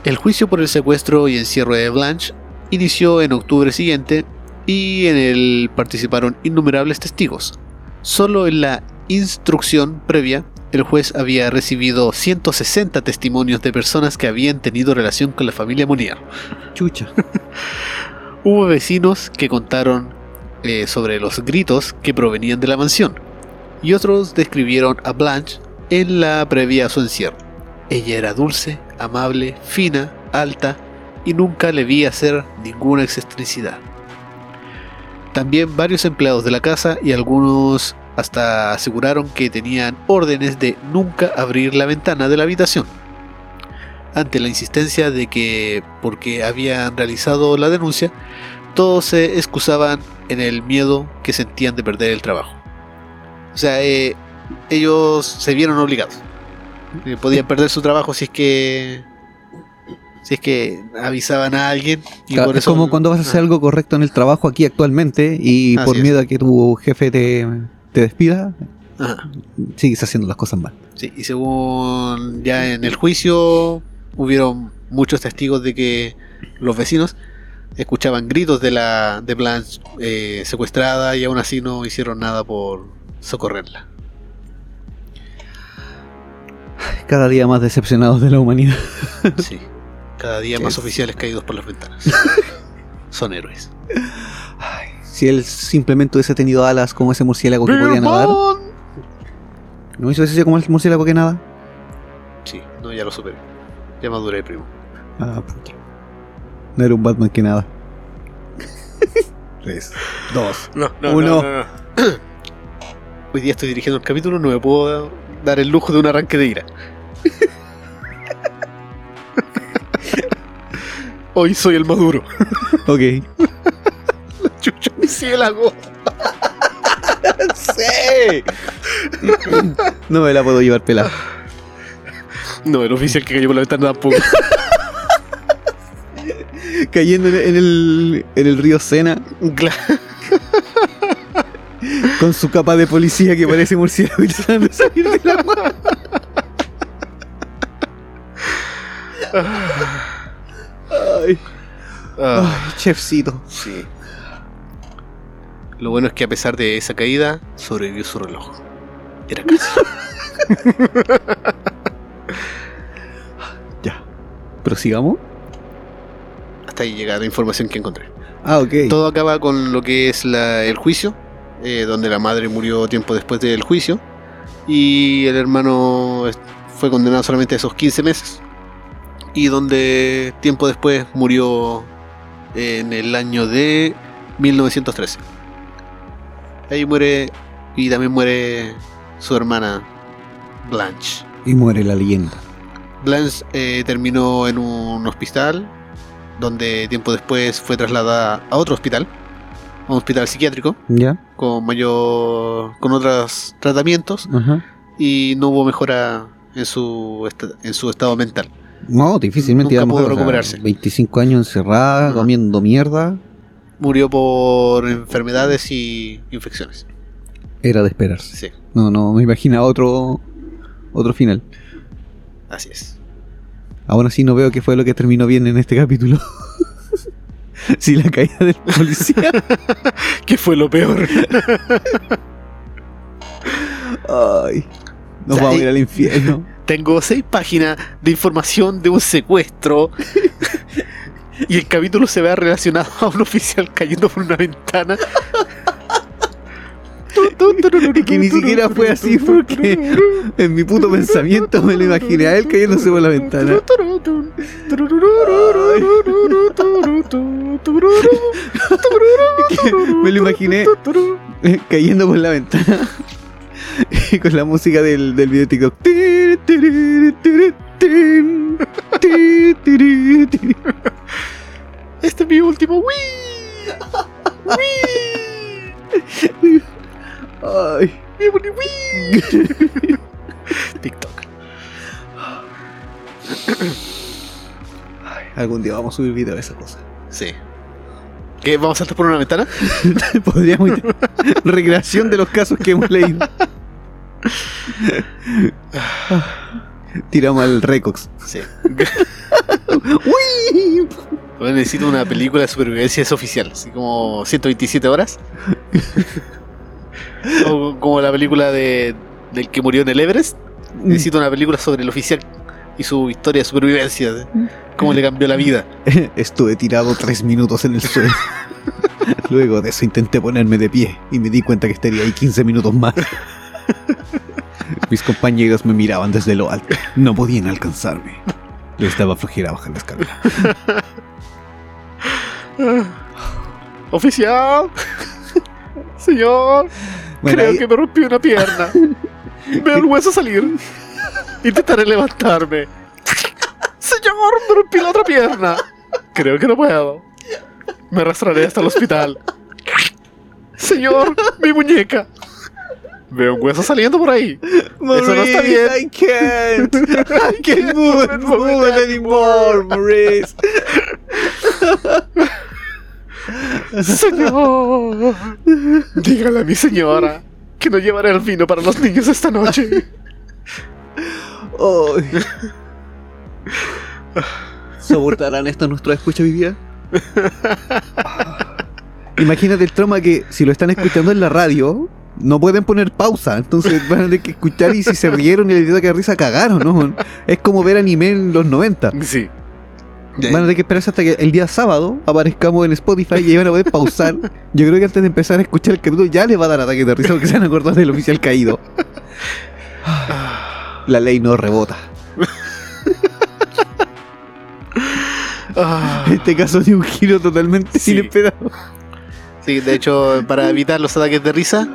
[0.08, 2.32] El juicio por el secuestro y encierro de Blanche
[2.70, 4.24] inició en octubre siguiente
[4.64, 7.52] y en él participaron innumerables testigos.
[8.00, 14.62] Solo en la instrucción previa, el juez había recibido 160 testimonios de personas que habían
[14.62, 16.16] tenido relación con la familia Monier.
[16.72, 17.12] Chucha.
[18.44, 20.14] Hubo vecinos que contaron
[20.62, 23.20] eh, sobre los gritos que provenían de la mansión,
[23.82, 27.47] y otros describieron a Blanche en la previa a su encierro.
[27.90, 30.76] Ella era dulce, amable, fina, alta,
[31.24, 33.78] y nunca le vi hacer ninguna excentricidad.
[35.32, 41.30] También varios empleados de la casa y algunos hasta aseguraron que tenían órdenes de nunca
[41.36, 42.86] abrir la ventana de la habitación.
[44.14, 48.10] Ante la insistencia de que, porque habían realizado la denuncia,
[48.74, 52.54] todos se excusaban en el miedo que sentían de perder el trabajo.
[53.54, 54.16] O sea, eh,
[54.70, 56.20] ellos se vieron obligados.
[57.04, 59.02] Eh, podían perder su trabajo si es que
[60.22, 63.22] si es que avisaban a alguien y Claro, por es eso como cuando vas a
[63.22, 66.02] hacer Ah, algo correcto en el trabajo aquí actualmente y Así por es.
[66.02, 67.46] miedo a que tu jefe te,
[67.92, 68.52] te despida,
[68.98, 69.30] ajá.
[69.76, 70.72] sigues haciendo las cosas mal.
[70.94, 73.82] Sí, y según ya en el juicio
[74.16, 76.16] hubieron muchos testigos de que
[76.60, 77.16] los vecinos
[77.76, 82.86] escuchaban gritos de la de Blanche eh, secuestrada y aún así no hicieron nada por
[83.20, 83.86] socorrerla.
[87.06, 88.76] Cada día más decepcionados de la humanidad.
[89.38, 89.58] Sí.
[90.18, 92.04] Cada día más Es- oficiales caídos por las ventanas.
[93.10, 93.70] Son héroes.
[95.02, 98.28] Si él simplemente hubiese tenido alas como ese murciélago que podía nadar,
[99.98, 101.40] ¿no hubiese sido como el murciélago que nada?
[102.44, 103.34] Sí, no, ya lo superé.
[104.00, 104.64] Ya maduré, primo.
[105.18, 105.72] Ah, puta.
[106.76, 107.66] No era un Batman que nada.
[109.64, 109.92] Tres,
[110.34, 110.70] dos.
[110.74, 111.42] No, Uno.
[113.34, 115.10] Hoy día estoy dirigiendo el capítulo, no me puedo
[115.44, 116.64] dar el lujo de un arranque de ira.
[121.34, 122.24] Hoy soy el maduro.
[122.86, 123.00] Ok.
[124.60, 125.72] Chucha, murciélago.
[127.54, 128.42] ¡Sí!
[130.08, 131.10] no me la puedo llevar pelada.
[132.64, 134.16] No, el oficial que cayó por la ventana tampoco.
[136.90, 139.20] Cayendo en el, en el, en el río Sena
[139.54, 139.76] Claro.
[142.20, 145.74] Con su capa de policía que parece murciélago y tratando de salir del agua.
[150.90, 151.38] Ay,
[152.20, 153.40] Ah, ay, chefcito.
[153.46, 153.84] sí.
[155.78, 158.58] Lo bueno es que a pesar de esa caída, sobrevivió su reloj.
[159.28, 159.80] Era casi.
[163.82, 164.02] Ya.
[164.64, 165.18] ¿Prosigamos?
[166.66, 168.10] Hasta ahí llega la información que encontré.
[168.44, 168.72] Ah, ok.
[168.90, 171.14] Todo acaba con lo que es la- el juicio,
[171.62, 174.00] eh, donde la madre murió tiempo después del juicio
[174.66, 176.24] y el hermano
[176.76, 178.40] fue condenado solamente a esos 15 meses
[179.34, 181.84] y donde tiempo después murió
[182.54, 183.94] en el año de
[184.38, 185.18] 1913.
[186.70, 187.30] Ahí muere
[187.76, 188.74] y también muere
[189.18, 189.82] su hermana
[190.70, 191.24] Blanche.
[191.44, 192.32] Y muere la leyenda.
[193.04, 195.68] Blanche eh, terminó en un hospital
[196.40, 199.06] donde tiempo después fue trasladada a otro hospital,
[199.86, 201.16] a un hospital psiquiátrico, ¿Ya?
[201.38, 202.72] Con mayor.
[202.80, 204.28] con otros tratamientos,
[204.98, 207.26] y no hubo mejora en su,
[207.62, 208.48] en su estado mental.
[208.88, 210.58] No, difícilmente Nunca pudo a- o sea, recuperarse.
[210.58, 213.16] 25 años encerrada, comiendo mierda.
[213.78, 216.86] Murió por enfermedades y infecciones.
[217.62, 218.36] Era de esperarse.
[218.36, 220.20] Sí, No, no, me imaginaba otro,
[220.92, 221.42] otro final.
[222.50, 222.98] así es.
[223.86, 226.18] Aún así no veo qué fue lo que terminó bien en este capítulo.
[227.78, 229.30] si la caída del policía.
[230.26, 231.08] ¿Qué fue lo peor?
[234.08, 234.64] Ay.
[235.26, 236.46] Nos O sea, vamos a ir al infierno.
[236.66, 239.90] Tengo seis páginas de información de un secuestro.
[241.48, 244.96] y el capítulo se ve relacionado a un oficial cayendo por una ventana.
[247.94, 249.78] Y que ni siquiera fue así porque
[250.36, 253.60] en mi puto pensamiento me lo imaginé a él cayéndose por la ventana.
[260.02, 260.66] Me lo imaginé
[261.42, 262.88] eh, cayendo por la ventana
[264.12, 265.74] y con la música del, del video de TikTok.
[272.02, 272.82] Este es mi último
[276.42, 276.62] Wii.
[277.42, 278.00] Ay.
[280.80, 281.10] TikTok.
[285.36, 286.78] Algún día vamos a subir video de esa cosa.
[287.10, 287.26] Sí.
[288.40, 288.56] ¿Qué?
[288.56, 289.46] ¿Vamos a saltar por una ventana?
[290.24, 290.94] Podríamos ir-
[291.44, 293.18] recreación de los casos que hemos leído.
[297.10, 298.08] Tiramos al Recox.
[298.24, 298.40] Sí.
[301.38, 305.20] Bueno, necesito una película de supervivencia es oficial, así como 127 horas.
[307.46, 308.94] o como la película de,
[309.32, 310.36] del que murió en el Everest.
[310.82, 312.20] Necesito una película sobre el oficial
[312.76, 314.28] y su historia de supervivencia,
[314.76, 315.64] cómo le cambió la vida.
[316.16, 318.12] Estuve tirado tres minutos en el suelo.
[319.30, 322.44] Luego de eso intenté ponerme de pie y me di cuenta que estaría ahí 15
[322.44, 322.94] minutos más.
[324.90, 326.76] Mis compañeros me miraban desde lo alto.
[326.94, 328.16] No podían alcanzarme.
[328.78, 330.20] Les daba flojera bajar la escalera.
[333.90, 334.68] Oficial,
[335.96, 336.68] señor,
[337.22, 338.70] Bueno, creo ahí- que me rompí una pierna.
[339.64, 340.56] Veo el hueso salir.
[341.42, 342.66] Intentaré levantarme.
[343.78, 344.14] Señor,
[344.48, 345.56] me rompí la otra pierna.
[346.14, 347.02] Creo que no puedo.
[347.90, 349.18] Me arrastraré hasta el hospital.
[350.56, 352.06] Señor, mi muñeca.
[353.10, 354.38] Veo un hueso saliendo por ahí.
[354.42, 355.66] Eso no está bien.
[355.80, 356.74] I can't.
[356.74, 360.34] I can't move move anymore, Maurice.
[363.82, 365.14] Señor,
[365.94, 367.22] dígale a mi señora
[367.58, 369.86] que no llevaré el vino para los niños esta noche.
[371.58, 372.10] Ay.
[374.80, 376.56] ¿Soportarán esto nuestro escucha vivía?
[379.18, 381.88] Imagínate el trauma que si lo están escuchando en la radio,
[382.20, 383.36] no pueden poner pausa.
[383.36, 386.16] Entonces van a tener que escuchar y si se rieron y les dio que risa
[386.16, 386.94] cagaron, ¿no?
[387.26, 388.92] Es como ver anime en los 90.
[389.02, 389.28] Sí.
[390.20, 393.36] Van a tener que esperarse hasta que el día sábado aparezcamos en Spotify y ahí
[393.36, 394.14] van a poder pausar.
[394.52, 396.60] Yo creo que antes de empezar a escuchar el capítulo ya les va a dar
[396.60, 398.58] ataque de risa porque se van a acordar del oficial caído.
[400.86, 401.76] La ley no rebota.
[405.56, 406.04] Ah.
[406.10, 407.92] Este caso dio un giro totalmente Sí.
[407.92, 408.50] inesperado.
[409.44, 411.68] Sí, de hecho, para evitar los ataques de risa,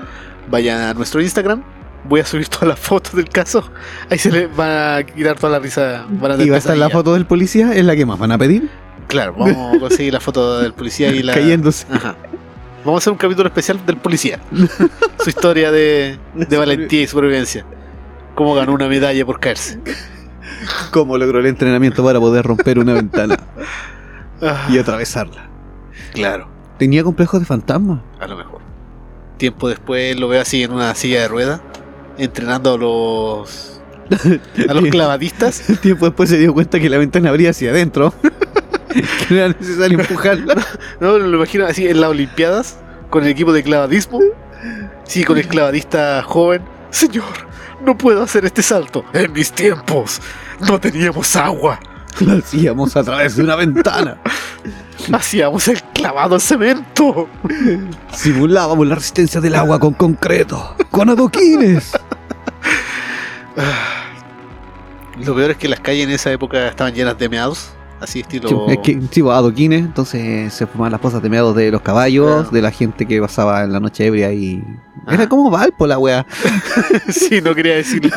[0.50, 1.64] vayan a nuestro Instagram.
[2.06, 3.64] Voy a subir todas las fotos del caso.
[4.10, 6.06] Ahí se les va a quitar toda la risa.
[6.10, 8.32] Van a Y va a estar la foto del policía, es la que más van
[8.32, 8.70] a pedir,
[9.08, 11.34] Claro, vamos a conseguir la foto del policía y la.
[11.34, 11.86] cayéndose.
[11.92, 12.16] Ajá.
[12.84, 14.40] Vamos a hacer un capítulo especial del policía.
[15.24, 17.66] Su historia de, de valentía y supervivencia.
[18.36, 19.80] Cómo ganó una medalla por caerse.
[20.92, 23.38] Cómo logró el entrenamiento para poder romper una ventana
[24.42, 25.48] Ah, y atravesarla.
[26.14, 28.04] claro, Tenía complejos de fantasma.
[28.20, 28.60] a lo mejor.
[29.38, 31.62] Tiempo después lo veo así en una silla de ruedas,
[32.18, 33.82] entrenando a los.
[34.70, 35.64] a los clavadistas.
[35.82, 38.14] Tiempo después se dio cuenta que la ventana abría hacia adentro.
[38.94, 40.56] que no era necesario empujarla.
[41.00, 42.78] No, lo imagino así en las Olimpiadas,
[43.10, 44.20] con el equipo de clavadismo.
[45.04, 46.64] Sí, con el clavadista joven.
[46.90, 47.26] Señor,
[47.84, 49.04] no puedo hacer este salto.
[49.14, 50.22] En mis tiempos,
[50.62, 51.80] no teníamos agua.
[52.20, 54.18] Lo hacíamos a través de una ventana.
[55.12, 57.28] Hacíamos el clavado en cemento.
[58.14, 60.76] Simulábamos la resistencia del agua con concreto.
[60.92, 61.92] Con adoquines.
[65.26, 67.70] Lo peor es que las calles en esa época estaban llenas de meados.
[68.00, 68.50] Así estilo.
[68.50, 71.82] Sí, es que sí, pues, adoquines, entonces se formaban las pozas de meados de los
[71.82, 74.62] caballos, de la gente que pasaba en la noche ebria y.
[75.08, 75.30] Era Ajá.
[75.30, 76.26] como Valpo la wea.
[77.10, 78.12] sí, no quería decirlo.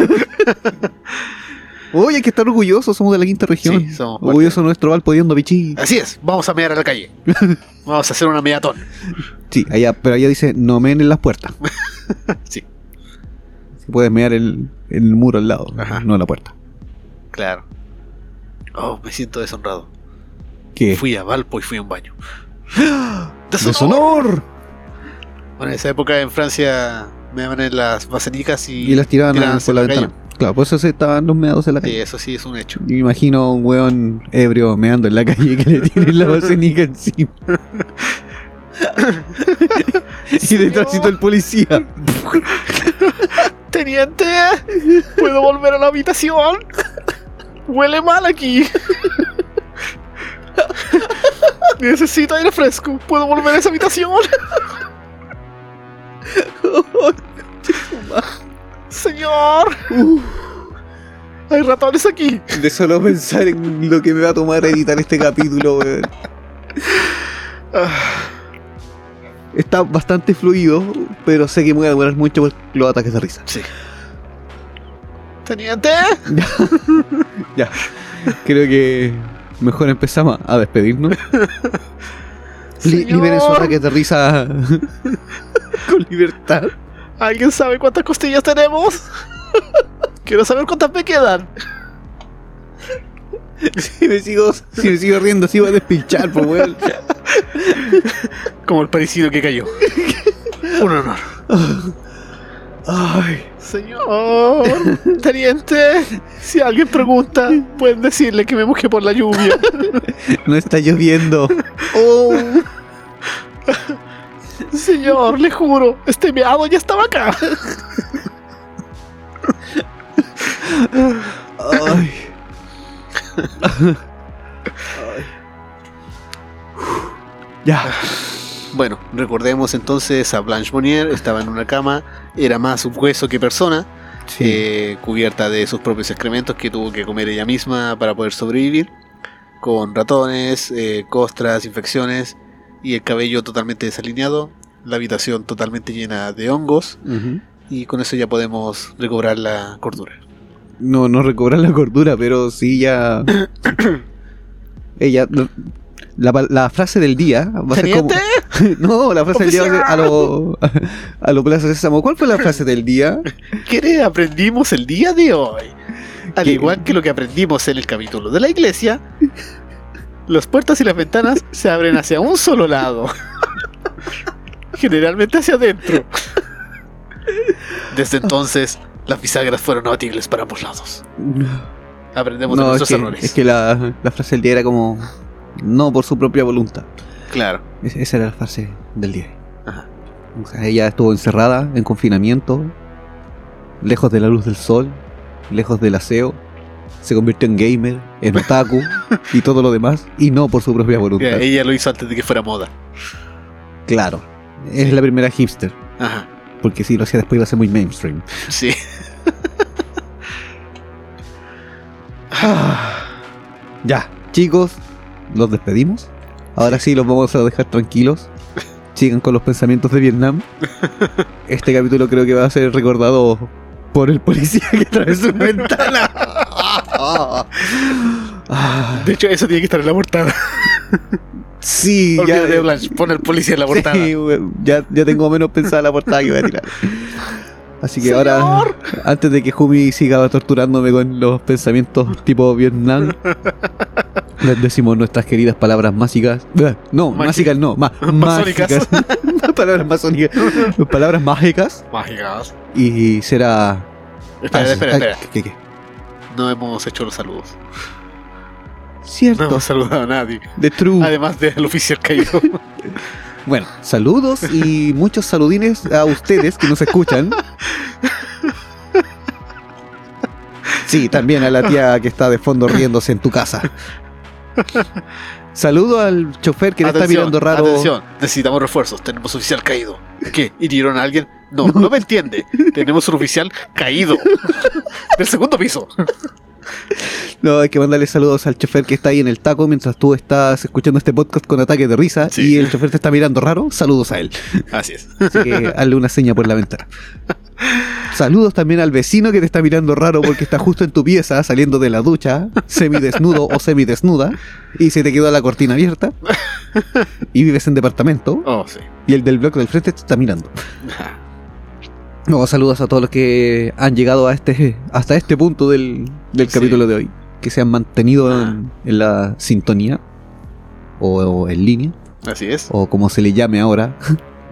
[1.92, 3.80] Oye, hay que estar orgullosos, somos de la quinta región.
[3.80, 5.76] Sí, somos orgulloso nuestro Val pudiendo pichi.
[5.78, 7.10] Así es, vamos a mear a la calle.
[7.86, 8.74] Vamos a hacer una mediatón.
[9.48, 11.52] Sí, allá, pero allá dice no meen en las puertas.
[12.48, 12.64] Sí,
[13.86, 16.00] Si puedes mear el, el muro al lado, Ajá.
[16.00, 16.54] no en la puerta.
[17.30, 17.64] claro.
[18.78, 19.88] Oh, me siento deshonrado.
[20.74, 20.96] ¿Qué?
[20.96, 22.12] Fui a Valpo y fui a un baño.
[23.50, 24.42] ¡Deshonor!
[25.56, 29.58] Bueno, en esa época en Francia me daban en las basenicas y, Y las tiraban
[29.64, 30.10] por la ventana.
[30.36, 32.02] Claro, por eso se estaban los meados en la Sí, calle.
[32.02, 32.78] eso sí es un hecho.
[32.86, 37.30] Me imagino un weón ebrio meando en la calle que le tiene la basenica encima.
[40.50, 41.66] y detrásito el policía.
[43.76, 44.24] Teniente,
[45.18, 46.64] ¿puedo volver a la habitación?
[47.68, 48.66] Huele mal aquí.
[51.78, 52.98] Necesito aire fresco.
[53.06, 54.22] ¿Puedo volver a esa habitación?
[58.88, 59.76] Señor,
[61.50, 62.40] hay ratones aquí.
[62.62, 66.02] De solo pensar en lo que me va a tomar editar este capítulo, weón.
[69.56, 70.84] Está bastante fluido,
[71.24, 73.42] pero sé que me voy a demorar mucho por los ataques de risa.
[73.46, 73.62] Sí.
[75.44, 75.90] Teniente,
[77.56, 77.70] Ya.
[78.44, 79.12] Creo que
[79.60, 81.16] mejor empezamos a despedirnos.
[82.84, 84.46] Li- liberen sus ataques de risa
[85.90, 86.64] con libertad.
[87.18, 89.02] ¿alguien sabe cuántas costillas tenemos?
[90.24, 91.48] Quiero saber cuántas me quedan.
[93.78, 96.76] Si me sigo, si me sigo riendo, así voy a despinchar, pues weón.
[98.66, 99.64] Como el parecido que cayó.
[100.80, 101.16] Un honor.
[102.86, 103.44] Ay.
[103.58, 104.64] Señor,
[105.20, 106.04] teniente,
[106.40, 109.58] si alguien pregunta, pueden decirle que me mojé por la lluvia.
[110.46, 111.48] No está lloviendo.
[111.96, 112.32] Oh.
[114.72, 117.36] Señor, le juro, este meado ya estaba acá.
[121.58, 122.12] Ay.
[127.66, 127.90] Ya.
[128.74, 132.04] Bueno, recordemos entonces a Blanche Monnier, estaba en una cama,
[132.36, 133.84] era más un hueso que persona,
[134.38, 138.88] eh, cubierta de sus propios excrementos que tuvo que comer ella misma para poder sobrevivir,
[139.60, 142.36] con ratones, eh, costras, infecciones
[142.84, 144.48] y el cabello totalmente desalineado,
[144.84, 147.00] la habitación totalmente llena de hongos
[147.68, 150.12] y con eso ya podemos recobrar la cordura.
[150.78, 153.24] No, no recobrar la cordura, pero sí ya.
[155.00, 155.26] Ella.
[156.18, 158.08] La, la frase del día va a ser como.
[158.08, 158.76] ¿Teniente?
[158.78, 160.58] No, la frase del día a lo.
[161.20, 162.00] A lo Plaza Sésamo.
[162.02, 163.20] ¿Cuál fue la frase del día?
[163.68, 165.64] ¿Qué aprendimos el día de hoy?
[166.34, 166.52] Al ¿Qué?
[166.52, 169.00] igual que lo que aprendimos en el capítulo de la iglesia,
[170.26, 173.08] las puertas y las ventanas se abren hacia un solo lado.
[174.74, 176.04] Generalmente hacia adentro.
[177.96, 181.04] Desde entonces, las bisagras fueron abatibles para ambos lados.
[182.14, 183.24] Aprendemos de es nuestros que, errores.
[183.24, 184.98] es que la, la frase del día era como.
[185.62, 186.84] No por su propia voluntad.
[187.32, 187.60] Claro.
[187.82, 189.26] Es- esa era la frase del día.
[189.66, 189.86] Ajá.
[190.42, 192.62] O sea, ella estuvo encerrada, en confinamiento,
[193.82, 194.88] lejos de la luz del sol,
[195.50, 196.34] lejos del aseo.
[197.02, 198.80] Se convirtió en gamer, en otaku
[199.32, 201.40] y todo lo demás, y no por su propia voluntad.
[201.40, 202.68] Ella lo hizo antes de que fuera moda.
[203.86, 204.20] Claro,
[204.72, 206.26] es la primera hipster, Ajá.
[206.62, 208.20] porque si lo hacía después iba a ser muy mainstream.
[208.48, 208.72] Sí.
[213.84, 214.72] Ya, chicos,
[215.34, 216.08] los despedimos.
[216.54, 218.28] Ahora sí los vamos a dejar tranquilos.
[218.94, 220.40] Sigan con los pensamientos de Vietnam.
[221.48, 223.38] Este capítulo creo que va a ser recordado
[223.92, 226.10] por el policía que atravesó una ventana.
[229.04, 230.34] De hecho, eso tiene que estar en la portada.
[231.60, 233.96] sí, ya, de Blanche, pon el policía en la portada.
[233.96, 234.14] Sí,
[234.64, 236.62] ya, ya tengo menos pensada la portada que voy a tirar.
[237.82, 238.64] Así que ahora,
[239.04, 243.12] antes de que Jumi siga torturándome con los pensamientos tipo Vietnam,
[244.62, 246.46] decimos nuestras queridas palabras mágicas.
[246.54, 248.70] Bleh, No, mágicas no, ma- Masónicas.
[248.90, 249.52] mágicas.
[249.54, 250.30] palabras masónicas.
[250.90, 251.84] palabras mágicas.
[251.92, 252.54] Mágicas.
[252.74, 253.84] Y será.
[254.42, 255.16] Espera, Ah, espera, espera.
[255.32, 255.52] ¿Qué, qué?
[256.36, 257.54] No hemos hecho los saludos.
[259.00, 260.40] No Cierto, hemos saludado a nadie.
[260.56, 261.02] de True.
[261.04, 262.40] Además del oficial caído.
[263.46, 267.30] Bueno, saludos y muchos saludines a ustedes que nos escuchan.
[270.86, 273.62] Sí, también a la tía que está de fondo riéndose en tu casa.
[275.52, 277.66] Saludo al chofer que le está Atención, mirando raro.
[277.66, 279.02] Atención, necesitamos refuerzos.
[279.02, 279.98] Tenemos oficial caído.
[280.32, 280.52] ¿Qué?
[280.58, 281.26] ¿Hirieron a alguien?
[281.50, 282.44] No, no me entiende.
[282.74, 284.16] Tenemos un oficial caído.
[285.18, 285.88] Del segundo piso.
[287.42, 290.14] No, hay que mandarle saludos al chofer que está ahí en el taco mientras tú
[290.14, 292.54] estás escuchando este podcast con ataques de risa Sí.
[292.54, 293.68] y el chofer te está mirando raro.
[293.70, 294.30] Saludos a él.
[294.72, 295.08] Así es.
[295.20, 296.86] Así que hazle una seña por la ventana.
[298.14, 301.42] Saludos también al vecino que te está mirando raro porque está justo en tu pieza
[301.42, 304.30] saliendo de la ducha, semidesnudo o semidesnuda,
[304.78, 306.12] y se te quedó la cortina abierta
[307.32, 308.80] y vives en departamento Oh, sí.
[309.06, 310.50] y el del bloque del frente te está mirando.
[312.28, 316.48] No, saludos a todos los que han llegado a este, hasta este punto del, del
[316.48, 316.54] Sí.
[316.58, 317.10] capítulo de hoy,
[317.40, 318.42] que se han mantenido Ah.
[318.42, 320.00] en, en la sintonía
[321.00, 321.92] o, o en línea,
[322.26, 322.68] Así es.
[322.70, 323.96] o como se le llame ahora.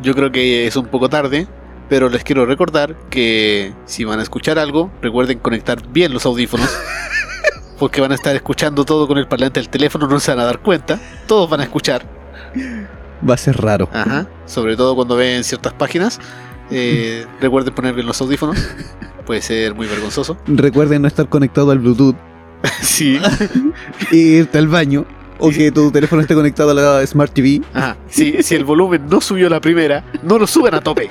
[0.03, 1.47] Yo creo que es un poco tarde,
[1.89, 6.69] pero les quiero recordar que si van a escuchar algo, recuerden conectar bien los audífonos.
[7.79, 10.45] Porque van a estar escuchando todo con el parlante del teléfono, no se van a
[10.45, 10.99] dar cuenta.
[11.27, 12.07] Todos van a escuchar.
[13.29, 13.89] Va a ser raro.
[13.93, 14.29] Ajá.
[14.47, 16.21] Sobre todo cuando ven ciertas páginas.
[16.71, 18.57] Eh, recuerden poner bien los audífonos.
[19.27, 20.37] Puede ser muy vergonzoso.
[20.47, 22.15] Recuerden no estar conectado al Bluetooth
[22.83, 23.19] Sí.
[24.11, 25.05] e irte al baño.
[25.39, 27.61] O que tu teléfono esté conectado a la Smart TV.
[27.75, 27.97] Ajá.
[28.09, 31.11] Si, si el volumen no subió la primera, no lo suban a tope.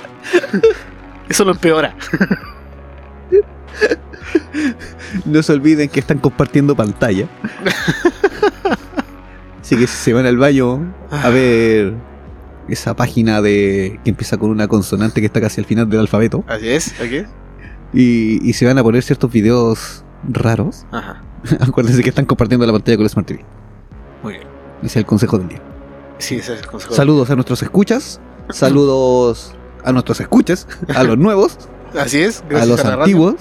[1.30, 1.94] Eso lo empeora.
[5.26, 7.28] No se olviden que están compartiendo pantalla.
[9.62, 11.94] Así que si se van al baño a ver
[12.68, 16.44] esa página de que empieza con una consonante que está casi al final del alfabeto
[16.48, 17.00] Así es.
[17.02, 17.24] Aquí
[17.94, 21.22] y, y se van a poner ciertos videos raros, Ajá.
[21.60, 23.46] acuérdense que están compartiendo la pantalla con la Smart TV.
[24.24, 24.48] Muy bien.
[24.80, 25.62] Ese es el consejo del día.
[26.20, 26.94] Sí, ese es el consejo.
[26.94, 28.20] Saludos a nuestros escuchas,
[28.50, 31.58] saludos a nuestros escuchas, a los nuevos,
[32.00, 32.42] Así es.
[32.42, 33.02] a gracias los la radio.
[33.04, 33.36] antiguos,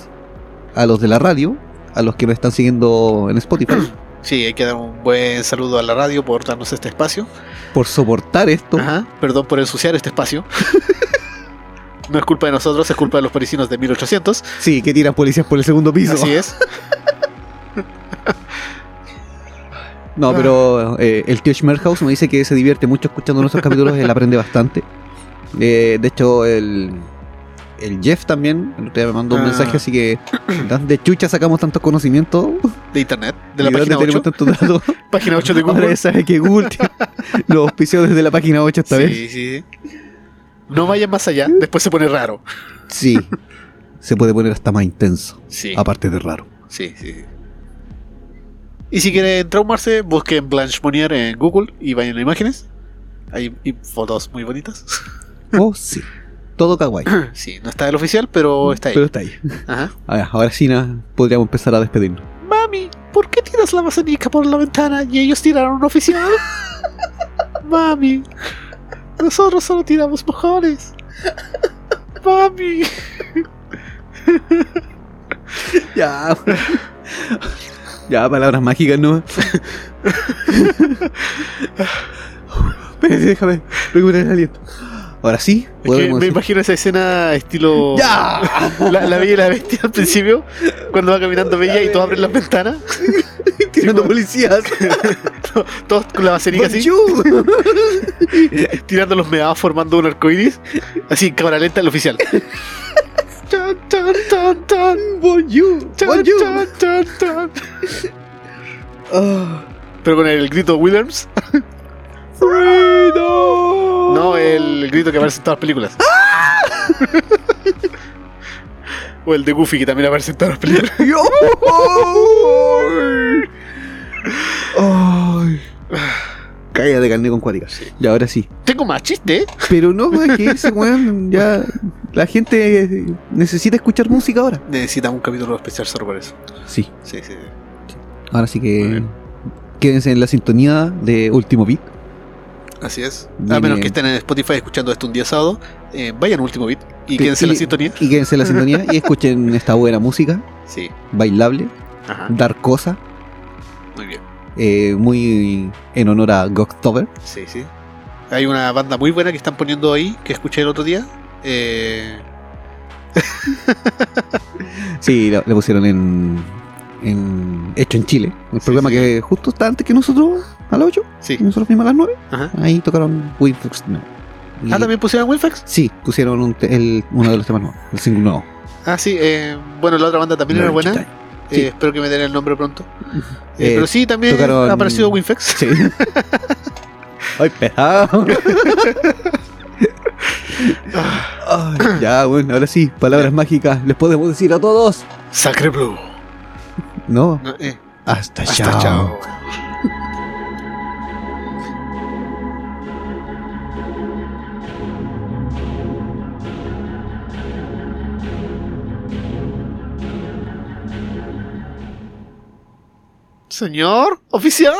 [0.74, 1.56] a los de la radio,
[1.94, 3.74] a los que nos están siguiendo en Spotify,
[4.22, 7.26] Sí, hay que dar un buen saludo a la radio por darnos este espacio.
[7.74, 8.78] por soportar esto.
[8.78, 9.04] Ajá.
[9.20, 10.44] Perdón por ensuciar este espacio.
[12.08, 14.44] no es culpa de nosotros, es culpa de los parisinos de 1800.
[14.60, 16.12] Sí, que tiran policías por el segundo piso.
[16.14, 16.54] Así es.
[20.16, 23.96] No, pero eh, el tío Schmerhaus me dice que se divierte mucho escuchando nuestros capítulos,
[23.96, 24.82] él aprende bastante.
[25.58, 26.92] Eh, de hecho, el,
[27.80, 29.46] el Jeff también, el otro día me mandó un Ah.
[29.46, 30.18] mensaje, así que
[30.86, 32.46] ¿de chucha sacamos tantos conocimientos?
[32.92, 34.00] De internet, de la ¿Y dónde página 8.
[34.06, 34.82] tenemos tantos datos?
[35.10, 35.96] Página 8 de Ahora Google.
[35.96, 36.68] sabe que Google
[37.46, 39.16] los auspicios desde la página 8 esta sí, vez.
[39.16, 39.64] sí, sí.
[40.68, 42.40] No vayan más allá, después se pone raro.
[42.88, 43.18] Sí,
[44.00, 46.46] se puede poner hasta más intenso, Sí, aparte de raro.
[46.68, 47.24] sí, sí.
[48.92, 52.66] Y si quieren traumarse, busquen Blanche Monnier en Google y vayan a imágenes.
[53.32, 54.84] Hay fotos muy bonitas.
[55.58, 56.00] Oh, sí,
[56.56, 57.04] todo kawaii.
[57.34, 58.94] Sí, no está el oficial, pero está ahí.
[58.94, 59.30] Pero está ahí.
[59.66, 59.92] Ajá.
[60.06, 60.66] A ver, ahora sí
[61.14, 62.22] podríamos empezar a despedirnos.
[62.48, 66.30] Mami, ¿por qué tiras la mazanica por la ventana y ellos tiraron un oficial?
[67.64, 68.22] Mami,
[69.20, 70.94] nosotros solo tiramos mojones.
[72.24, 72.82] Mami.
[75.94, 76.34] Ya.
[78.08, 79.22] Ya, palabras mágicas, ¿no?
[82.92, 84.60] Espérate, déjame recuperar el aliento.
[85.22, 87.96] Ahora sí, Es que podemos me imagino esa escena estilo.
[87.96, 88.40] ¡Ya!
[88.90, 90.44] La, la bella y la bestia al principio,
[90.90, 92.76] cuando va caminando bella y todos abren las ventanas,
[93.72, 94.62] Tirando policías.
[95.86, 96.88] todos con la macenica así,
[98.86, 100.60] tirando los meados formando un arcoiris,
[101.08, 102.18] así cámara lenta el oficial.
[103.52, 104.98] Chan, chan, chan, chan.
[105.20, 105.78] Bonjour.
[105.94, 106.24] Chan,
[107.18, 107.50] chan.
[109.12, 109.62] Ah.
[110.02, 111.28] Pero con el grito Williams.
[112.38, 114.14] Freedom.
[114.14, 115.94] No, el grito que aparece en todas las películas.
[119.26, 120.90] o el de Goofy que también aparece en todas las películas.
[120.98, 121.22] Yo.
[126.72, 127.66] Caída de carne con cuática.
[128.00, 128.48] Y ahora sí.
[128.64, 129.38] Tengo más chiste.
[129.42, 129.46] ¿eh?
[129.68, 131.64] Pero no, es que ese weón ya.
[132.12, 134.60] La gente necesita escuchar música ahora.
[134.70, 136.34] Necesitamos un capítulo especial solo por eso.
[136.66, 136.88] Sí.
[137.02, 137.34] Sí, sí.
[138.32, 139.02] Ahora sí que.
[139.80, 141.80] Quédense en la sintonía de Último Beat.
[142.80, 143.28] Así es.
[143.50, 145.58] A menos que estén en Spotify escuchando esto un día sábado,
[145.92, 147.92] eh, vayan a último beat y Que- quédense en la sintonía.
[148.00, 150.88] Y quédense en la sintonía y escuchen esta buena música, Sí.
[151.12, 151.68] bailable,
[152.08, 152.26] Ajá.
[152.30, 152.96] dar cosa,
[153.96, 154.20] Muy bien.
[154.56, 157.08] Eh, muy en honor a Goktober.
[157.24, 157.64] Sí, sí.
[158.30, 161.06] Hay una banda muy buena que están poniendo ahí, que escuché el otro día.
[161.42, 162.18] Eh,
[165.00, 166.42] Sí, le pusieron en,
[167.02, 167.72] en.
[167.76, 168.32] Hecho en Chile.
[168.52, 168.94] El Sí, programa sí.
[168.96, 171.36] que justo está antes que nosotros, a las 8, sí.
[171.40, 172.14] y nosotros fuimos a las 9.
[172.30, 172.50] Ajá.
[172.62, 173.84] Ahí tocaron Winflux.
[173.88, 174.00] No.
[174.64, 175.62] Y- Ah, también pusieron Winfax.
[175.66, 178.44] Sí, pusieron un el- uno de los temas nuevos, el single nuevo.
[178.86, 179.16] Ah, sí.
[179.18, 180.92] eh, bueno, la otra banda también era buena.
[181.60, 182.84] Eh, espero que me den el nombre pronto.
[183.12, 183.20] Eh,
[183.58, 185.44] Eh, pero sí, también tocaron- ha aparecido Winfax.
[185.58, 185.68] Sí.
[187.38, 188.26] Ay, pesado.
[192.00, 193.84] Ya, bueno, ahora sí, palabras mágicas.
[193.84, 195.04] Les podemos decir a todos.
[195.30, 195.96] Sacre Blue.
[197.08, 198.80] No, No, eh, Hasta, Hasta chao.
[198.80, 199.18] chao.
[213.52, 214.74] Señor, oficial.